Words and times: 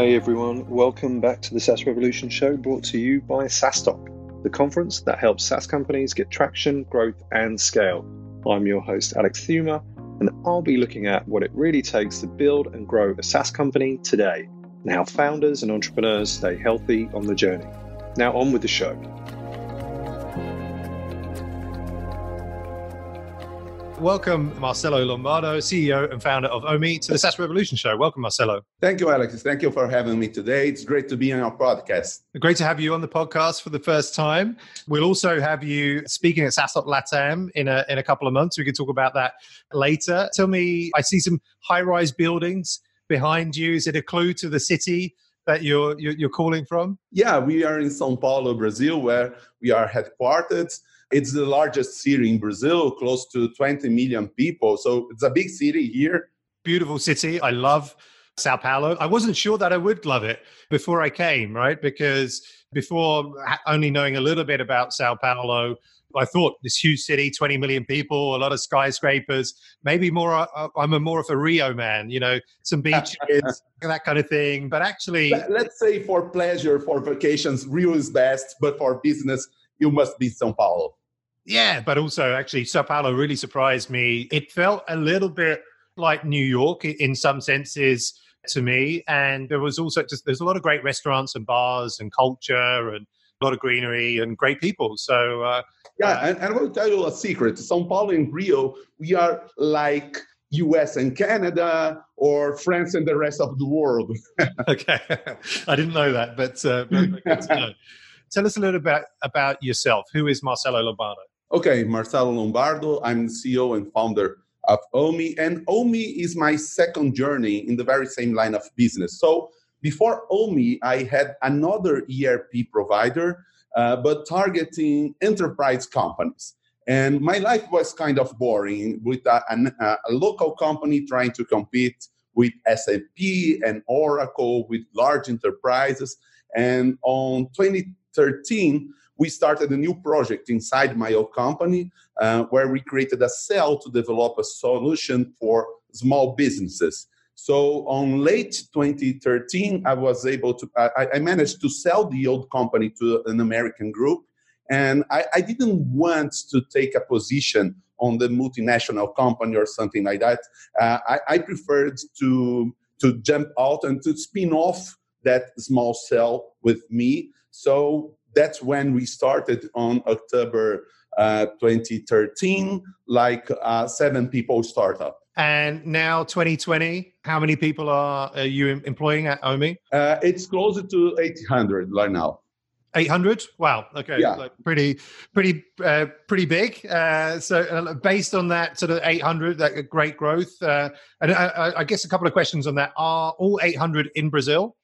Hey 0.00 0.14
everyone, 0.16 0.66
welcome 0.66 1.20
back 1.20 1.42
to 1.42 1.52
the 1.52 1.60
SaaS 1.60 1.84
Revolution 1.84 2.30
show 2.30 2.56
brought 2.56 2.82
to 2.84 2.98
you 2.98 3.20
by 3.20 3.44
SaaStock, 3.44 4.42
the 4.42 4.48
conference 4.48 5.02
that 5.02 5.18
helps 5.18 5.44
SaaS 5.44 5.66
companies 5.66 6.14
get 6.14 6.30
traction, 6.30 6.84
growth, 6.84 7.22
and 7.32 7.60
scale. 7.60 8.06
I'm 8.46 8.66
your 8.66 8.80
host, 8.80 9.12
Alex 9.14 9.44
Theuma, 9.44 9.82
and 10.18 10.30
I'll 10.46 10.62
be 10.62 10.78
looking 10.78 11.06
at 11.06 11.28
what 11.28 11.42
it 11.42 11.50
really 11.52 11.82
takes 11.82 12.20
to 12.20 12.26
build 12.26 12.68
and 12.68 12.88
grow 12.88 13.14
a 13.18 13.22
SaaS 13.22 13.50
company 13.50 13.98
today 13.98 14.48
and 14.84 14.90
how 14.90 15.04
founders 15.04 15.62
and 15.62 15.70
entrepreneurs 15.70 16.30
stay 16.30 16.56
healthy 16.56 17.10
on 17.12 17.26
the 17.26 17.34
journey. 17.34 17.66
Now, 18.16 18.32
on 18.32 18.52
with 18.52 18.62
the 18.62 18.68
show. 18.68 18.98
Welcome, 24.00 24.58
Marcelo 24.58 25.04
Lombardo, 25.04 25.58
CEO 25.58 26.10
and 26.10 26.22
founder 26.22 26.48
of 26.48 26.62
Omie, 26.62 27.02
to 27.02 27.12
the 27.12 27.18
SaaS 27.18 27.38
Revolution 27.38 27.76
Show. 27.76 27.94
Welcome, 27.98 28.22
Marcelo. 28.22 28.62
Thank 28.80 28.98
you, 28.98 29.10
Alex. 29.10 29.42
Thank 29.42 29.60
you 29.60 29.70
for 29.70 29.86
having 29.90 30.18
me 30.18 30.26
today. 30.26 30.68
It's 30.68 30.86
great 30.86 31.06
to 31.10 31.18
be 31.18 31.34
on 31.34 31.40
your 31.40 31.50
podcast. 31.50 32.20
Great 32.38 32.56
to 32.56 32.64
have 32.64 32.80
you 32.80 32.94
on 32.94 33.02
the 33.02 33.08
podcast 33.08 33.60
for 33.60 33.68
the 33.68 33.78
first 33.78 34.14
time. 34.14 34.56
We'll 34.88 35.04
also 35.04 35.38
have 35.38 35.62
you 35.62 36.02
speaking 36.06 36.44
at 36.44 36.52
SaaStock 36.52 36.86
Latam 36.86 37.50
in 37.54 37.68
a, 37.68 37.84
in 37.90 37.98
a 37.98 38.02
couple 38.02 38.26
of 38.26 38.32
months. 38.32 38.56
We 38.56 38.64
can 38.64 38.72
talk 38.72 38.88
about 38.88 39.12
that 39.12 39.34
later. 39.74 40.30
Tell 40.32 40.46
me, 40.46 40.90
I 40.96 41.02
see 41.02 41.20
some 41.20 41.38
high 41.58 41.82
rise 41.82 42.10
buildings 42.10 42.80
behind 43.06 43.54
you. 43.54 43.74
Is 43.74 43.86
it 43.86 43.96
a 43.96 44.02
clue 44.02 44.32
to 44.32 44.48
the 44.48 44.60
city 44.60 45.14
that 45.46 45.62
you're, 45.62 46.00
you're, 46.00 46.14
you're 46.14 46.30
calling 46.30 46.64
from? 46.64 46.98
Yeah, 47.12 47.38
we 47.38 47.64
are 47.64 47.78
in 47.78 47.90
Sao 47.90 48.16
Paulo, 48.16 48.54
Brazil, 48.54 49.02
where 49.02 49.34
we 49.60 49.70
are 49.72 49.86
headquartered. 49.86 50.74
It's 51.10 51.32
the 51.32 51.44
largest 51.44 52.00
city 52.02 52.30
in 52.30 52.38
Brazil, 52.38 52.90
close 52.92 53.26
to 53.28 53.48
20 53.54 53.88
million 53.88 54.28
people. 54.28 54.76
So 54.76 55.08
it's 55.10 55.22
a 55.22 55.30
big 55.30 55.50
city 55.50 55.86
here. 55.86 56.30
Beautiful 56.64 56.98
city. 56.98 57.40
I 57.40 57.50
love 57.50 57.96
Sao 58.36 58.56
Paulo. 58.56 58.96
I 59.00 59.06
wasn't 59.06 59.36
sure 59.36 59.58
that 59.58 59.72
I 59.72 59.76
would 59.76 60.06
love 60.06 60.24
it 60.24 60.40
before 60.70 61.02
I 61.02 61.10
came, 61.10 61.54
right? 61.54 61.80
Because 61.80 62.42
before 62.72 63.34
only 63.66 63.90
knowing 63.90 64.16
a 64.16 64.20
little 64.20 64.44
bit 64.44 64.60
about 64.60 64.92
Sao 64.92 65.16
Paulo, 65.16 65.76
I 66.16 66.24
thought 66.24 66.54
this 66.62 66.76
huge 66.76 67.00
city, 67.00 67.30
20 67.30 67.56
million 67.56 67.84
people, 67.84 68.34
a 68.34 68.38
lot 68.38 68.52
of 68.52 68.60
skyscrapers, 68.60 69.54
maybe 69.84 70.10
more, 70.10 70.34
uh, 70.34 70.46
uh, 70.56 70.68
I'm 70.76 70.92
a 70.92 71.00
more 71.00 71.20
of 71.20 71.26
a 71.30 71.36
Rio 71.36 71.72
man, 71.72 72.10
you 72.10 72.20
know, 72.20 72.38
some 72.62 72.80
beaches, 72.82 73.62
that 73.80 74.04
kind 74.04 74.18
of 74.18 74.28
thing. 74.28 74.68
But 74.68 74.82
actually, 74.82 75.32
let's 75.48 75.78
say 75.78 76.02
for 76.02 76.28
pleasure, 76.28 76.80
for 76.80 77.00
vacations, 77.00 77.66
Rio 77.66 77.94
is 77.94 78.10
best, 78.10 78.56
but 78.60 78.78
for 78.78 79.00
business, 79.02 79.48
you 79.78 79.90
must 79.90 80.18
be 80.18 80.28
Sao 80.28 80.52
Paulo. 80.52 80.96
Yeah, 81.50 81.80
but 81.80 81.98
also 81.98 82.32
actually, 82.34 82.64
Sao 82.64 82.84
Paulo 82.84 83.12
really 83.12 83.34
surprised 83.34 83.90
me. 83.90 84.28
It 84.30 84.52
felt 84.52 84.84
a 84.88 84.94
little 84.94 85.28
bit 85.28 85.62
like 85.96 86.24
New 86.24 86.44
York 86.44 86.84
in 86.84 87.16
some 87.16 87.40
senses 87.40 88.14
to 88.50 88.62
me, 88.62 89.02
and 89.08 89.48
there 89.48 89.58
was 89.58 89.76
also 89.76 90.04
just 90.04 90.24
there's 90.24 90.40
a 90.40 90.44
lot 90.44 90.54
of 90.54 90.62
great 90.62 90.84
restaurants 90.84 91.34
and 91.34 91.44
bars 91.44 91.98
and 91.98 92.12
culture 92.14 92.94
and 92.94 93.04
a 93.40 93.44
lot 93.44 93.52
of 93.52 93.58
greenery 93.58 94.18
and 94.18 94.36
great 94.36 94.60
people. 94.60 94.96
So 94.96 95.42
uh, 95.42 95.62
yeah, 95.98 96.10
uh, 96.10 96.28
and, 96.28 96.38
and 96.38 96.54
I 96.54 96.56
will 96.56 96.70
tell 96.70 96.86
you 96.86 97.04
a 97.08 97.10
secret: 97.10 97.58
Sao 97.58 97.82
Paulo 97.82 98.10
and 98.10 98.32
Rio, 98.32 98.76
we 99.00 99.14
are 99.14 99.42
like 99.58 100.18
US 100.50 100.94
and 100.94 101.16
Canada 101.16 102.04
or 102.16 102.56
France 102.58 102.94
and 102.94 103.08
the 103.08 103.16
rest 103.16 103.40
of 103.40 103.58
the 103.58 103.66
world. 103.66 104.16
okay, 104.68 105.00
I 105.66 105.74
didn't 105.74 105.94
know 105.94 106.12
that, 106.12 106.36
but, 106.36 106.64
uh, 106.64 106.84
but 106.84 107.24
good 107.24 107.40
to 107.48 107.56
know. 107.56 107.70
Tell 108.30 108.46
us 108.46 108.56
a 108.56 108.60
little 108.60 108.78
bit 108.78 109.02
about 109.24 109.60
yourself. 109.60 110.04
Who 110.12 110.28
is 110.28 110.40
Marcelo 110.44 110.80
Lombardo? 110.80 111.22
Okay, 111.52 111.82
Marcelo 111.82 112.30
Lombardo. 112.30 113.00
I'm 113.02 113.26
the 113.26 113.32
CEO 113.32 113.76
and 113.76 113.92
founder 113.92 114.38
of 114.68 114.78
Omie, 114.94 115.36
and 115.36 115.66
Omie 115.66 116.14
is 116.16 116.36
my 116.36 116.54
second 116.54 117.16
journey 117.16 117.68
in 117.68 117.74
the 117.74 117.82
very 117.82 118.06
same 118.06 118.34
line 118.34 118.54
of 118.54 118.62
business. 118.76 119.18
So 119.18 119.50
before 119.82 120.28
Omie, 120.30 120.78
I 120.84 121.02
had 121.02 121.34
another 121.42 122.06
ERP 122.06 122.70
provider, 122.72 123.44
uh, 123.74 123.96
but 123.96 124.28
targeting 124.28 125.16
enterprise 125.22 125.86
companies. 125.86 126.54
And 126.86 127.20
my 127.20 127.38
life 127.38 127.68
was 127.72 127.92
kind 127.92 128.20
of 128.20 128.38
boring 128.38 129.00
with 129.02 129.26
a, 129.26 129.42
a, 129.50 129.96
a 130.08 130.12
local 130.12 130.52
company 130.52 131.04
trying 131.04 131.32
to 131.32 131.44
compete 131.44 132.06
with 132.34 132.52
SAP 132.76 133.18
and 133.66 133.82
Oracle, 133.88 134.68
with 134.68 134.82
large 134.94 135.28
enterprises. 135.28 136.16
And 136.56 136.96
on 137.02 137.48
2013, 137.56 138.94
we 139.20 139.28
started 139.28 139.70
a 139.70 139.76
new 139.76 139.94
project 139.94 140.48
inside 140.48 140.96
my 140.96 141.12
own 141.12 141.26
company 141.26 141.92
uh, 142.22 142.44
where 142.44 142.68
we 142.68 142.80
created 142.80 143.20
a 143.22 143.28
cell 143.28 143.78
to 143.78 143.90
develop 143.90 144.38
a 144.38 144.44
solution 144.44 145.34
for 145.38 145.68
small 145.92 146.34
businesses. 146.34 147.06
So 147.34 147.86
on 147.86 148.24
late 148.24 148.64
2013, 148.72 149.82
I 149.86 149.92
was 149.92 150.26
able 150.26 150.54
to, 150.54 150.70
I, 150.74 151.06
I 151.14 151.18
managed 151.18 151.60
to 151.60 151.68
sell 151.68 152.06
the 152.06 152.26
old 152.26 152.50
company 152.50 152.88
to 152.98 153.22
an 153.26 153.40
American 153.40 153.92
group. 153.92 154.20
And 154.70 155.04
I, 155.10 155.26
I 155.34 155.40
didn't 155.42 155.78
want 155.92 156.32
to 156.50 156.62
take 156.72 156.94
a 156.94 157.00
position 157.00 157.76
on 157.98 158.16
the 158.16 158.28
multinational 158.28 159.14
company 159.14 159.54
or 159.54 159.66
something 159.66 160.04
like 160.04 160.20
that. 160.20 160.40
Uh, 160.80 160.98
I, 161.06 161.18
I, 161.28 161.38
preferred 161.38 161.98
to 162.20 162.74
to 163.00 163.18
jump 163.18 163.48
out 163.58 163.80
and 163.84 164.02
to 164.02 164.16
spin 164.16 164.52
off 164.52 164.96
that 165.24 165.50
small 165.58 165.92
cell 165.92 166.54
with 166.62 166.82
me. 166.90 167.30
So 167.50 168.14
that's 168.34 168.62
when 168.62 168.92
we 168.92 169.04
started 169.04 169.68
on 169.74 170.02
October 170.06 170.86
uh, 171.18 171.46
2013, 171.60 172.82
like 173.06 173.50
a 173.62 173.88
seven 173.88 174.28
people 174.28 174.62
startup. 174.62 175.18
And 175.36 175.84
now 175.86 176.24
2020, 176.24 177.14
how 177.24 177.40
many 177.40 177.56
people 177.56 177.88
are, 177.88 178.30
are 178.34 178.44
you 178.44 178.80
employing 178.84 179.26
at 179.26 179.40
Omie? 179.42 179.76
Uh, 179.92 180.16
it's 180.22 180.46
closer 180.46 180.82
to 180.82 181.16
800 181.20 181.90
right 181.92 182.10
now. 182.10 182.40
800 182.96 183.44
wow 183.58 183.86
okay 183.94 184.18
yeah. 184.18 184.34
Like 184.34 184.52
pretty 184.64 184.98
pretty 185.32 185.64
uh, 185.84 186.06
pretty 186.26 186.44
big 186.44 186.84
uh, 186.86 187.38
so 187.38 187.60
uh, 187.60 187.94
based 187.94 188.34
on 188.34 188.48
that 188.48 188.80
sort 188.80 188.90
of 188.90 189.00
800 189.04 189.58
that 189.58 189.88
great 189.88 190.16
growth 190.16 190.60
uh, 190.60 190.90
and 191.20 191.32
I, 191.32 191.72
I, 191.76 191.84
guess 191.84 192.04
a 192.04 192.08
couple 192.08 192.26
of 192.26 192.32
questions 192.32 192.66
on 192.66 192.74
that 192.74 192.92
are 192.96 193.32
all 193.38 193.60
800 193.62 194.10
in 194.16 194.28
brazil 194.28 194.76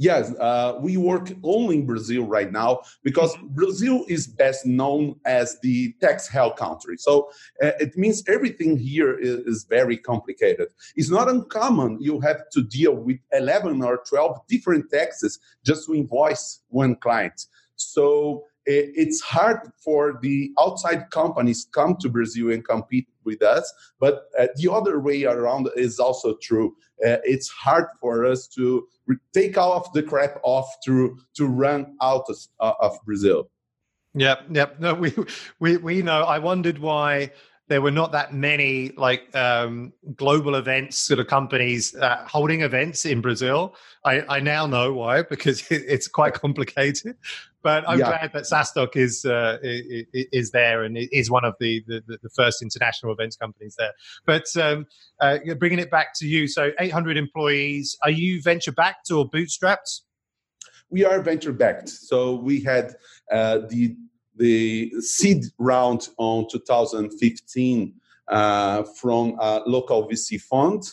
Yes, 0.00 0.32
uh, 0.38 0.78
we 0.80 0.96
work 0.96 1.32
only 1.42 1.78
in 1.78 1.86
Brazil 1.86 2.24
right 2.24 2.52
now 2.52 2.82
because 3.02 3.34
mm-hmm. 3.34 3.48
Brazil 3.48 4.04
is 4.08 4.28
best 4.28 4.64
known 4.64 5.16
as 5.26 5.58
the 5.60 5.92
tax 6.00 6.28
hell 6.28 6.52
country. 6.52 6.96
So 6.96 7.30
uh, 7.60 7.72
it 7.80 7.98
means 7.98 8.22
everything 8.28 8.78
here 8.78 9.18
is, 9.18 9.40
is, 9.40 9.66
very 9.68 9.96
complicated. 9.96 10.68
It's 10.94 11.10
not 11.10 11.28
uncommon 11.28 11.98
you 12.00 12.20
have 12.20 12.48
to 12.52 12.62
deal 12.62 12.94
with 12.94 13.18
11 13.32 13.82
or 13.82 14.00
12 14.08 14.38
different 14.46 14.88
taxes 14.88 15.40
just 15.66 15.86
to 15.86 15.94
invoice 15.94 16.60
one 16.68 16.94
client. 16.94 17.46
So 17.74 18.44
it's 18.70 19.20
hard 19.22 19.60
for 19.82 20.18
the 20.20 20.52
outside 20.60 21.10
companies 21.10 21.66
come 21.72 21.96
to 21.96 22.08
Brazil 22.08 22.52
and 22.52 22.62
compete 22.64 23.08
with 23.28 23.42
us. 23.42 23.66
But 24.00 24.14
uh, 24.38 24.48
the 24.56 24.72
other 24.72 24.98
way 24.98 25.24
around 25.24 25.68
is 25.76 25.98
also 25.98 26.36
true. 26.42 26.74
Uh, 27.06 27.18
it's 27.24 27.48
hard 27.48 27.86
for 28.00 28.24
us 28.24 28.48
to 28.56 28.86
take 29.32 29.56
off 29.56 29.92
the 29.92 30.02
crap 30.02 30.34
off 30.42 30.68
to 30.86 31.16
to 31.36 31.46
run 31.46 31.96
out 32.02 32.24
of, 32.28 32.38
uh, 32.58 32.72
of 32.80 32.92
Brazil. 33.06 33.50
Yep, 34.14 34.38
yep. 34.50 34.80
No, 34.80 34.94
we 34.94 35.12
we 35.60 35.76
we 35.76 36.02
know. 36.02 36.22
I 36.22 36.38
wondered 36.38 36.78
why 36.78 37.30
there 37.68 37.82
were 37.82 37.90
not 37.90 38.12
that 38.12 38.32
many 38.32 38.90
like 38.96 39.34
um, 39.36 39.92
global 40.16 40.54
events 40.54 40.98
sort 40.98 41.20
of 41.20 41.26
companies 41.26 41.94
uh, 41.94 42.24
holding 42.26 42.62
events 42.62 43.04
in 43.04 43.20
Brazil. 43.20 43.74
I, 44.04 44.22
I 44.28 44.40
now 44.40 44.66
know 44.66 44.92
why 44.92 45.22
because 45.22 45.60
it, 45.70 45.84
it's 45.86 46.08
quite 46.08 46.34
complicated. 46.34 47.16
But 47.68 47.86
I'm 47.86 47.98
yeah. 47.98 48.16
glad 48.16 48.32
that 48.32 48.44
SaaStock 48.44 48.96
is 48.96 49.26
uh, 49.26 49.58
is 49.62 50.52
there 50.52 50.84
and 50.84 50.96
is 50.96 51.30
one 51.30 51.44
of 51.44 51.54
the, 51.60 51.84
the, 51.86 52.02
the 52.22 52.30
first 52.30 52.62
international 52.62 53.12
events 53.12 53.36
companies 53.36 53.76
there. 53.78 53.92
But 54.24 54.46
um, 54.56 54.86
uh, 55.20 55.36
bringing 55.58 55.78
it 55.78 55.90
back 55.90 56.14
to 56.14 56.26
you, 56.26 56.48
so 56.48 56.70
800 56.80 57.18
employees. 57.18 57.94
Are 58.02 58.10
you 58.10 58.40
venture 58.40 58.72
backed 58.72 59.10
or 59.10 59.28
bootstrapped? 59.28 60.00
We 60.88 61.04
are 61.04 61.20
venture 61.20 61.52
backed. 61.52 61.90
So 61.90 62.36
we 62.36 62.62
had 62.62 62.94
uh, 63.30 63.58
the 63.68 63.96
the 64.36 64.90
seed 65.02 65.44
round 65.58 66.08
on 66.16 66.46
2015 66.50 67.94
uh, 68.28 68.82
from 68.98 69.36
a 69.38 69.60
local 69.66 70.08
VC 70.08 70.40
fund, 70.40 70.84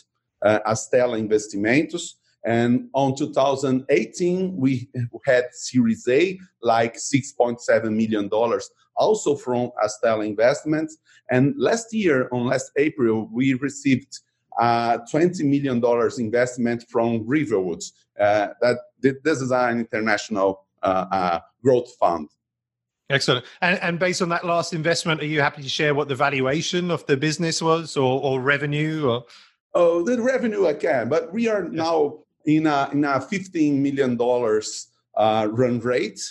uh, 0.42 0.60
Astella 0.68 1.26
Investimentos. 1.26 2.16
And 2.46 2.90
on 2.94 3.16
2018, 3.16 4.56
we 4.56 4.88
had 5.26 5.46
Series 5.52 6.08
A, 6.08 6.40
like 6.62 6.96
$6.7 6.96 7.84
million, 7.92 8.30
also 8.96 9.36
from 9.36 9.72
Astella 9.84 10.26
Investments. 10.26 10.98
And 11.32 11.56
last 11.58 11.92
year, 11.92 12.30
on 12.32 12.46
last 12.46 12.72
April, 12.78 13.28
we 13.34 13.56
received 13.56 14.20
uh, 14.60 15.00
$20 15.12 15.44
million 15.44 15.84
investment 16.20 16.86
from 16.90 17.26
Riverwoods. 17.26 17.92
Uh, 18.20 18.50
that 18.62 18.78
this 19.02 19.42
is 19.42 19.52
an 19.52 19.80
international 19.80 20.66
uh, 20.82 21.06
uh 21.12 21.40
growth 21.62 21.94
fund. 22.00 22.30
Excellent. 23.10 23.46
And, 23.62 23.80
and 23.82 24.00
based 24.00 24.22
on 24.22 24.30
that 24.30 24.46
last 24.46 24.74
investment, 24.74 25.22
are 25.22 25.26
you 25.26 25.42
happy 25.42 25.62
to 25.62 25.70
share 25.70 25.94
what 25.94 26.08
the 26.08 26.16
valuation 26.16 26.90
of 26.90 27.06
the 27.06 27.18
business 27.18 27.62
was 27.62 27.98
or, 27.98 28.22
or 28.22 28.40
revenue? 28.40 29.10
Or? 29.10 29.26
Oh, 29.74 30.04
the 30.04 30.22
revenue 30.22 30.66
I 30.68 30.74
can, 30.74 31.10
but 31.10 31.34
we 31.34 31.48
are 31.50 31.64
now 31.66 32.20
in 32.46 32.68
a 32.68 32.90
in 32.92 33.04
a 33.04 33.20
15 33.20 33.82
million 33.82 34.16
dollars 34.16 34.88
uh, 35.18 35.48
run 35.52 35.80
rate, 35.80 36.22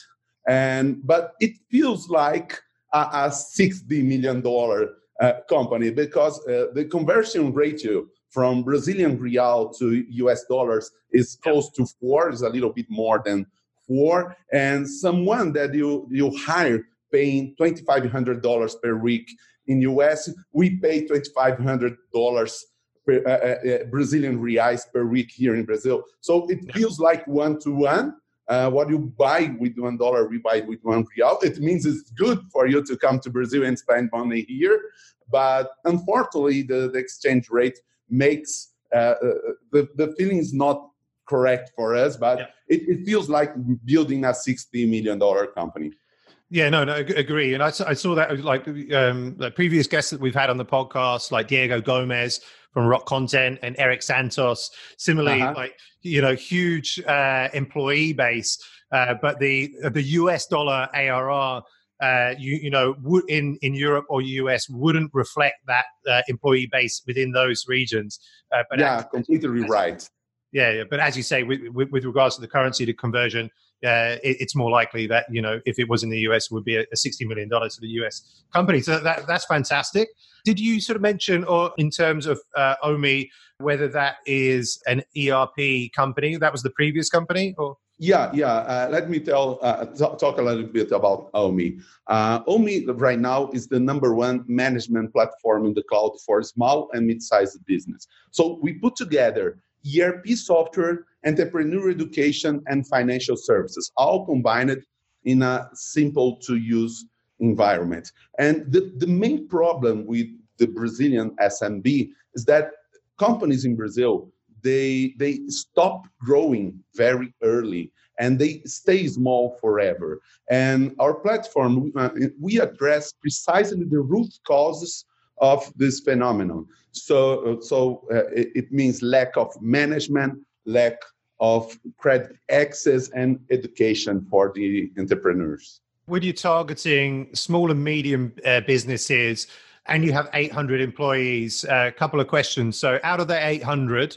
and 0.49 1.05
but 1.07 1.33
it 1.41 1.53
feels 1.71 2.09
like 2.09 2.61
a, 2.93 3.09
a 3.13 3.33
60 3.33 4.03
million 4.03 4.41
dollar 4.41 4.91
uh, 5.21 5.35
company 5.49 5.91
because 5.91 6.39
uh, 6.47 6.67
the 6.75 6.85
conversion 6.85 7.53
ratio 7.53 8.07
from 8.31 8.63
Brazilian 8.63 9.19
real 9.19 9.69
to 9.79 10.05
US 10.11 10.45
dollars 10.47 10.91
is 11.13 11.37
close 11.37 11.71
to 11.73 11.87
four, 12.01 12.31
is 12.31 12.43
a 12.43 12.49
little 12.49 12.73
bit 12.73 12.87
more 12.89 13.23
than 13.25 13.47
four, 13.87 14.37
and 14.53 14.89
someone 14.89 15.53
that 15.53 15.75
you 15.75 16.09
you 16.11 16.31
hire 16.37 16.87
paying 17.13 17.55
twenty 17.57 17.83
five 17.85 18.11
hundred 18.11 18.43
dollars 18.43 18.75
per 18.83 18.97
week 18.97 19.31
in 19.67 19.81
US, 19.83 20.31
we 20.53 20.77
pay 20.79 21.07
twenty 21.07 21.31
five 21.35 21.59
hundred 21.59 21.97
dollars 22.13 22.65
per, 23.05 23.23
uh, 23.27 23.31
uh, 23.31 23.75
uh, 23.75 23.85
Brazilian 23.85 24.39
reais 24.39 24.91
per 24.93 25.05
week 25.05 25.31
here 25.31 25.55
in 25.55 25.65
Brazil. 25.65 26.05
So 26.21 26.47
it 26.49 26.73
feels 26.73 26.99
like 26.99 27.27
one 27.27 27.59
to 27.61 27.71
one. 27.71 28.17
Uh, 28.47 28.71
what 28.71 28.91
you 28.91 28.99
buy 28.99 29.55
with 29.59 29.75
one 29.79 29.97
dollar, 29.97 30.29
we 30.29 30.39
buy 30.39 30.61
with 30.61 30.81
one 30.83 31.07
real. 31.17 31.39
It 31.43 31.61
means 31.61 31.87
it's 31.87 32.11
good 32.11 32.41
for 32.53 32.67
you 32.67 32.85
to 32.85 32.97
come 32.97 33.19
to 33.21 33.31
Brazil 33.31 33.65
and 33.65 33.79
spend 33.79 34.11
money 34.13 34.45
here. 34.47 34.79
But 35.31 35.71
unfortunately, 35.85 36.63
the, 36.63 36.91
the 36.93 36.99
exchange 36.99 37.49
rate 37.49 37.79
makes 38.11 38.73
the, 38.93 39.89
the 39.97 40.15
feeling 40.19 40.37
is 40.39 40.53
not 40.53 40.91
correct 41.27 41.73
for 41.75 41.97
us, 41.97 42.17
but 42.17 42.39
yeah. 42.39 42.47
it, 42.69 42.83
it 42.87 43.05
feels 43.07 43.29
like 43.31 43.55
building 43.85 44.25
a 44.25 44.29
$60 44.29 44.89
million 44.89 45.19
company. 45.55 45.93
Yeah, 46.55 46.69
no, 46.69 46.85
no, 46.85 46.95
agree. 46.95 47.55
And 47.55 47.65
I, 47.65 47.73
I 47.85 47.95
saw 47.95 48.15
that 48.15 48.39
like 48.45 48.69
um, 48.69 49.35
the 49.39 49.51
previous 49.57 49.89
guests 49.89 50.13
that 50.13 50.21
we've 50.21 50.37
had 50.37 50.51
on 50.51 50.57
the 50.57 50.65
podcast, 50.65 51.33
like 51.33 51.49
Diego 51.49 51.81
Gomes 51.81 52.43
from 52.73 52.87
Rock 52.87 53.07
Content 53.07 53.59
and 53.65 53.75
Eric 53.77 54.05
Santos. 54.05 54.71
Similarly, 54.97 55.43
uh-huh. 55.43 55.55
like 55.57 55.77
you 56.03 56.23
know, 56.23 56.37
huge 56.37 57.01
uh, 57.09 57.49
employee 57.55 58.13
base, 58.13 58.57
uh, 58.93 59.15
but 59.21 59.41
the 59.41 59.75
the 59.91 60.03
US 60.03 60.47
dollar 60.47 60.89
ARR. 60.95 61.63
Uh, 62.01 62.35
you, 62.39 62.57
you 62.57 62.71
know, 62.71 62.97
would 63.03 63.23
in, 63.29 63.57
in 63.63 63.73
Europe 63.73 64.05
or 64.09 64.21
US 64.21 64.69
wouldn't 64.69 65.11
reflect 65.15 65.57
that 65.67 65.87
uh, 66.09 66.23
employee 66.29 66.69
base 66.71 67.03
within 67.07 67.33
those 67.33 67.65
regions. 67.67 68.19
Uh, 68.53 68.63
but 68.69 68.79
yeah, 68.79 69.03
completely 69.03 69.49
right. 69.49 70.07
Yeah, 70.53 70.71
yeah, 70.71 70.85
but 70.89 71.01
as 71.01 71.17
you 71.17 71.23
say, 71.23 71.43
with, 71.45 71.61
with, 71.73 71.91
with 71.91 72.05
regards 72.05 72.35
to 72.35 72.41
the 72.41 72.49
currency 72.49 72.85
to 72.85 72.93
conversion, 72.93 73.51
uh, 73.85 74.17
it, 74.23 74.37
it's 74.41 74.55
more 74.55 74.71
likely 74.71 75.07
that 75.07 75.27
you 75.31 75.43
know 75.43 75.61
if 75.67 75.79
it 75.79 75.89
was 75.89 76.03
in 76.03 76.11
the 76.11 76.21
US, 76.21 76.47
it 76.47 76.53
would 76.53 76.65
be 76.65 76.77
a, 76.77 76.85
a 76.93 76.97
sixty 76.97 77.25
million 77.27 77.49
dollars 77.49 77.75
to 77.77 77.81
the 77.81 77.89
US 78.01 78.45
company. 78.53 78.81
So 78.81 78.99
that 78.99 79.27
that's 79.27 79.45
fantastic. 79.47 80.09
Did 80.45 80.61
you 80.61 80.81
sort 80.81 80.97
of 80.97 81.03
mention, 81.03 81.45
or 81.45 81.73
in 81.79 81.91
terms 81.91 82.27
of 82.27 82.41
uh, 82.55 82.75
Omie, 82.85 83.29
whether 83.59 83.89
that 83.89 84.17
is 84.27 84.83
an 84.87 85.03
ERP 85.17 85.91
company? 85.95 86.37
That 86.37 86.53
was 86.53 86.63
the 86.63 86.71
previous 86.71 87.09
company, 87.09 87.55
or 87.57 87.77
yeah, 87.99 88.31
yeah. 88.35 88.53
Uh, 88.53 88.89
let 88.91 89.09
me 89.09 89.21
tell 89.21 89.61
uh, 89.63 89.85
talk, 89.87 90.19
talk, 90.19 90.39
a 90.39 90.43
little 90.43 90.67
bit 90.67 90.91
about 90.91 91.33
Omie. 91.33 91.81
Uh, 92.09 92.43
Omie 92.45 92.85
right 93.01 93.19
now 93.19 93.51
is 93.53 93.69
the 93.69 93.79
number 93.79 94.15
one 94.15 94.45
management 94.49 95.13
platform 95.13 95.65
in 95.65 95.75
the 95.75 95.83
cloud 95.85 96.13
for 96.27 96.43
small 96.43 96.91
and 96.93 97.07
mid-sized 97.07 97.65
business. 97.67 98.09
So 98.33 98.59
we 98.61 98.75
put 98.75 98.97
together 98.97 99.61
ERP 99.99 100.29
software, 100.31 101.07
entrepreneur 101.27 101.91
education, 101.91 102.63
and 102.67 102.87
financial 102.87 103.37
services, 103.37 103.91
all 103.97 104.25
combined 104.25 104.83
in 105.25 105.43
a 105.43 105.69
simple 105.75 106.37
to 106.37 106.57
use 106.57 107.07
environment. 107.41 108.13
And 108.39 108.71
the, 108.71 108.93
the 108.97 109.07
main 109.07 109.49
problem 109.49 110.07
with 110.07 110.27
the 110.59 110.67
Brazilian 110.67 111.31
SMB 111.41 112.11
is 112.35 112.45
that 112.45 112.71
companies 113.19 113.65
in 113.65 113.77
Brazil 113.77 114.31
they 114.63 115.15
they 115.19 115.41
stop 115.49 116.07
growing 116.19 116.83
very 116.95 117.33
early 117.43 117.93
and 118.19 118.39
they 118.39 118.63
stay 118.65 119.07
small 119.07 119.59
forever. 119.61 120.21
And 120.51 120.95
our 120.99 121.15
platform 121.15 121.93
uh, 121.97 122.11
we 122.41 122.61
address 122.61 123.13
precisely 123.13 123.85
the 123.85 124.01
root 124.01 124.33
causes 124.47 125.05
of 125.39 125.73
this 125.77 126.01
phenomenon. 126.01 126.67
So, 126.93 127.59
so 127.61 128.07
uh, 128.13 128.27
it, 128.29 128.49
it, 128.55 128.73
means 128.73 129.03
lack 129.03 129.37
of 129.37 129.51
management, 129.61 130.39
lack 130.65 130.97
of 131.41 131.77
credit 131.99 132.37
access, 132.51 133.09
and 133.11 133.41
education 133.51 134.27
for 134.31 134.53
the 134.55 134.91
entrepreneurs. 134.99 135.81
When 136.07 136.23
you're 136.23 136.33
targeting 136.33 137.35
small 137.35 137.71
and 137.71 137.83
medium 137.83 138.33
uh, 138.47 138.61
businesses, 138.61 139.49
and 139.87 140.05
you 140.05 140.13
have 140.13 140.29
800 140.33 140.81
employees, 140.81 141.65
a 141.65 141.75
uh, 141.75 141.91
couple 141.91 142.21
of 142.21 142.29
questions. 142.29 142.79
So, 142.79 142.99
out 143.03 143.21
of 143.21 143.29
the 143.29 143.47
800, 143.47 144.17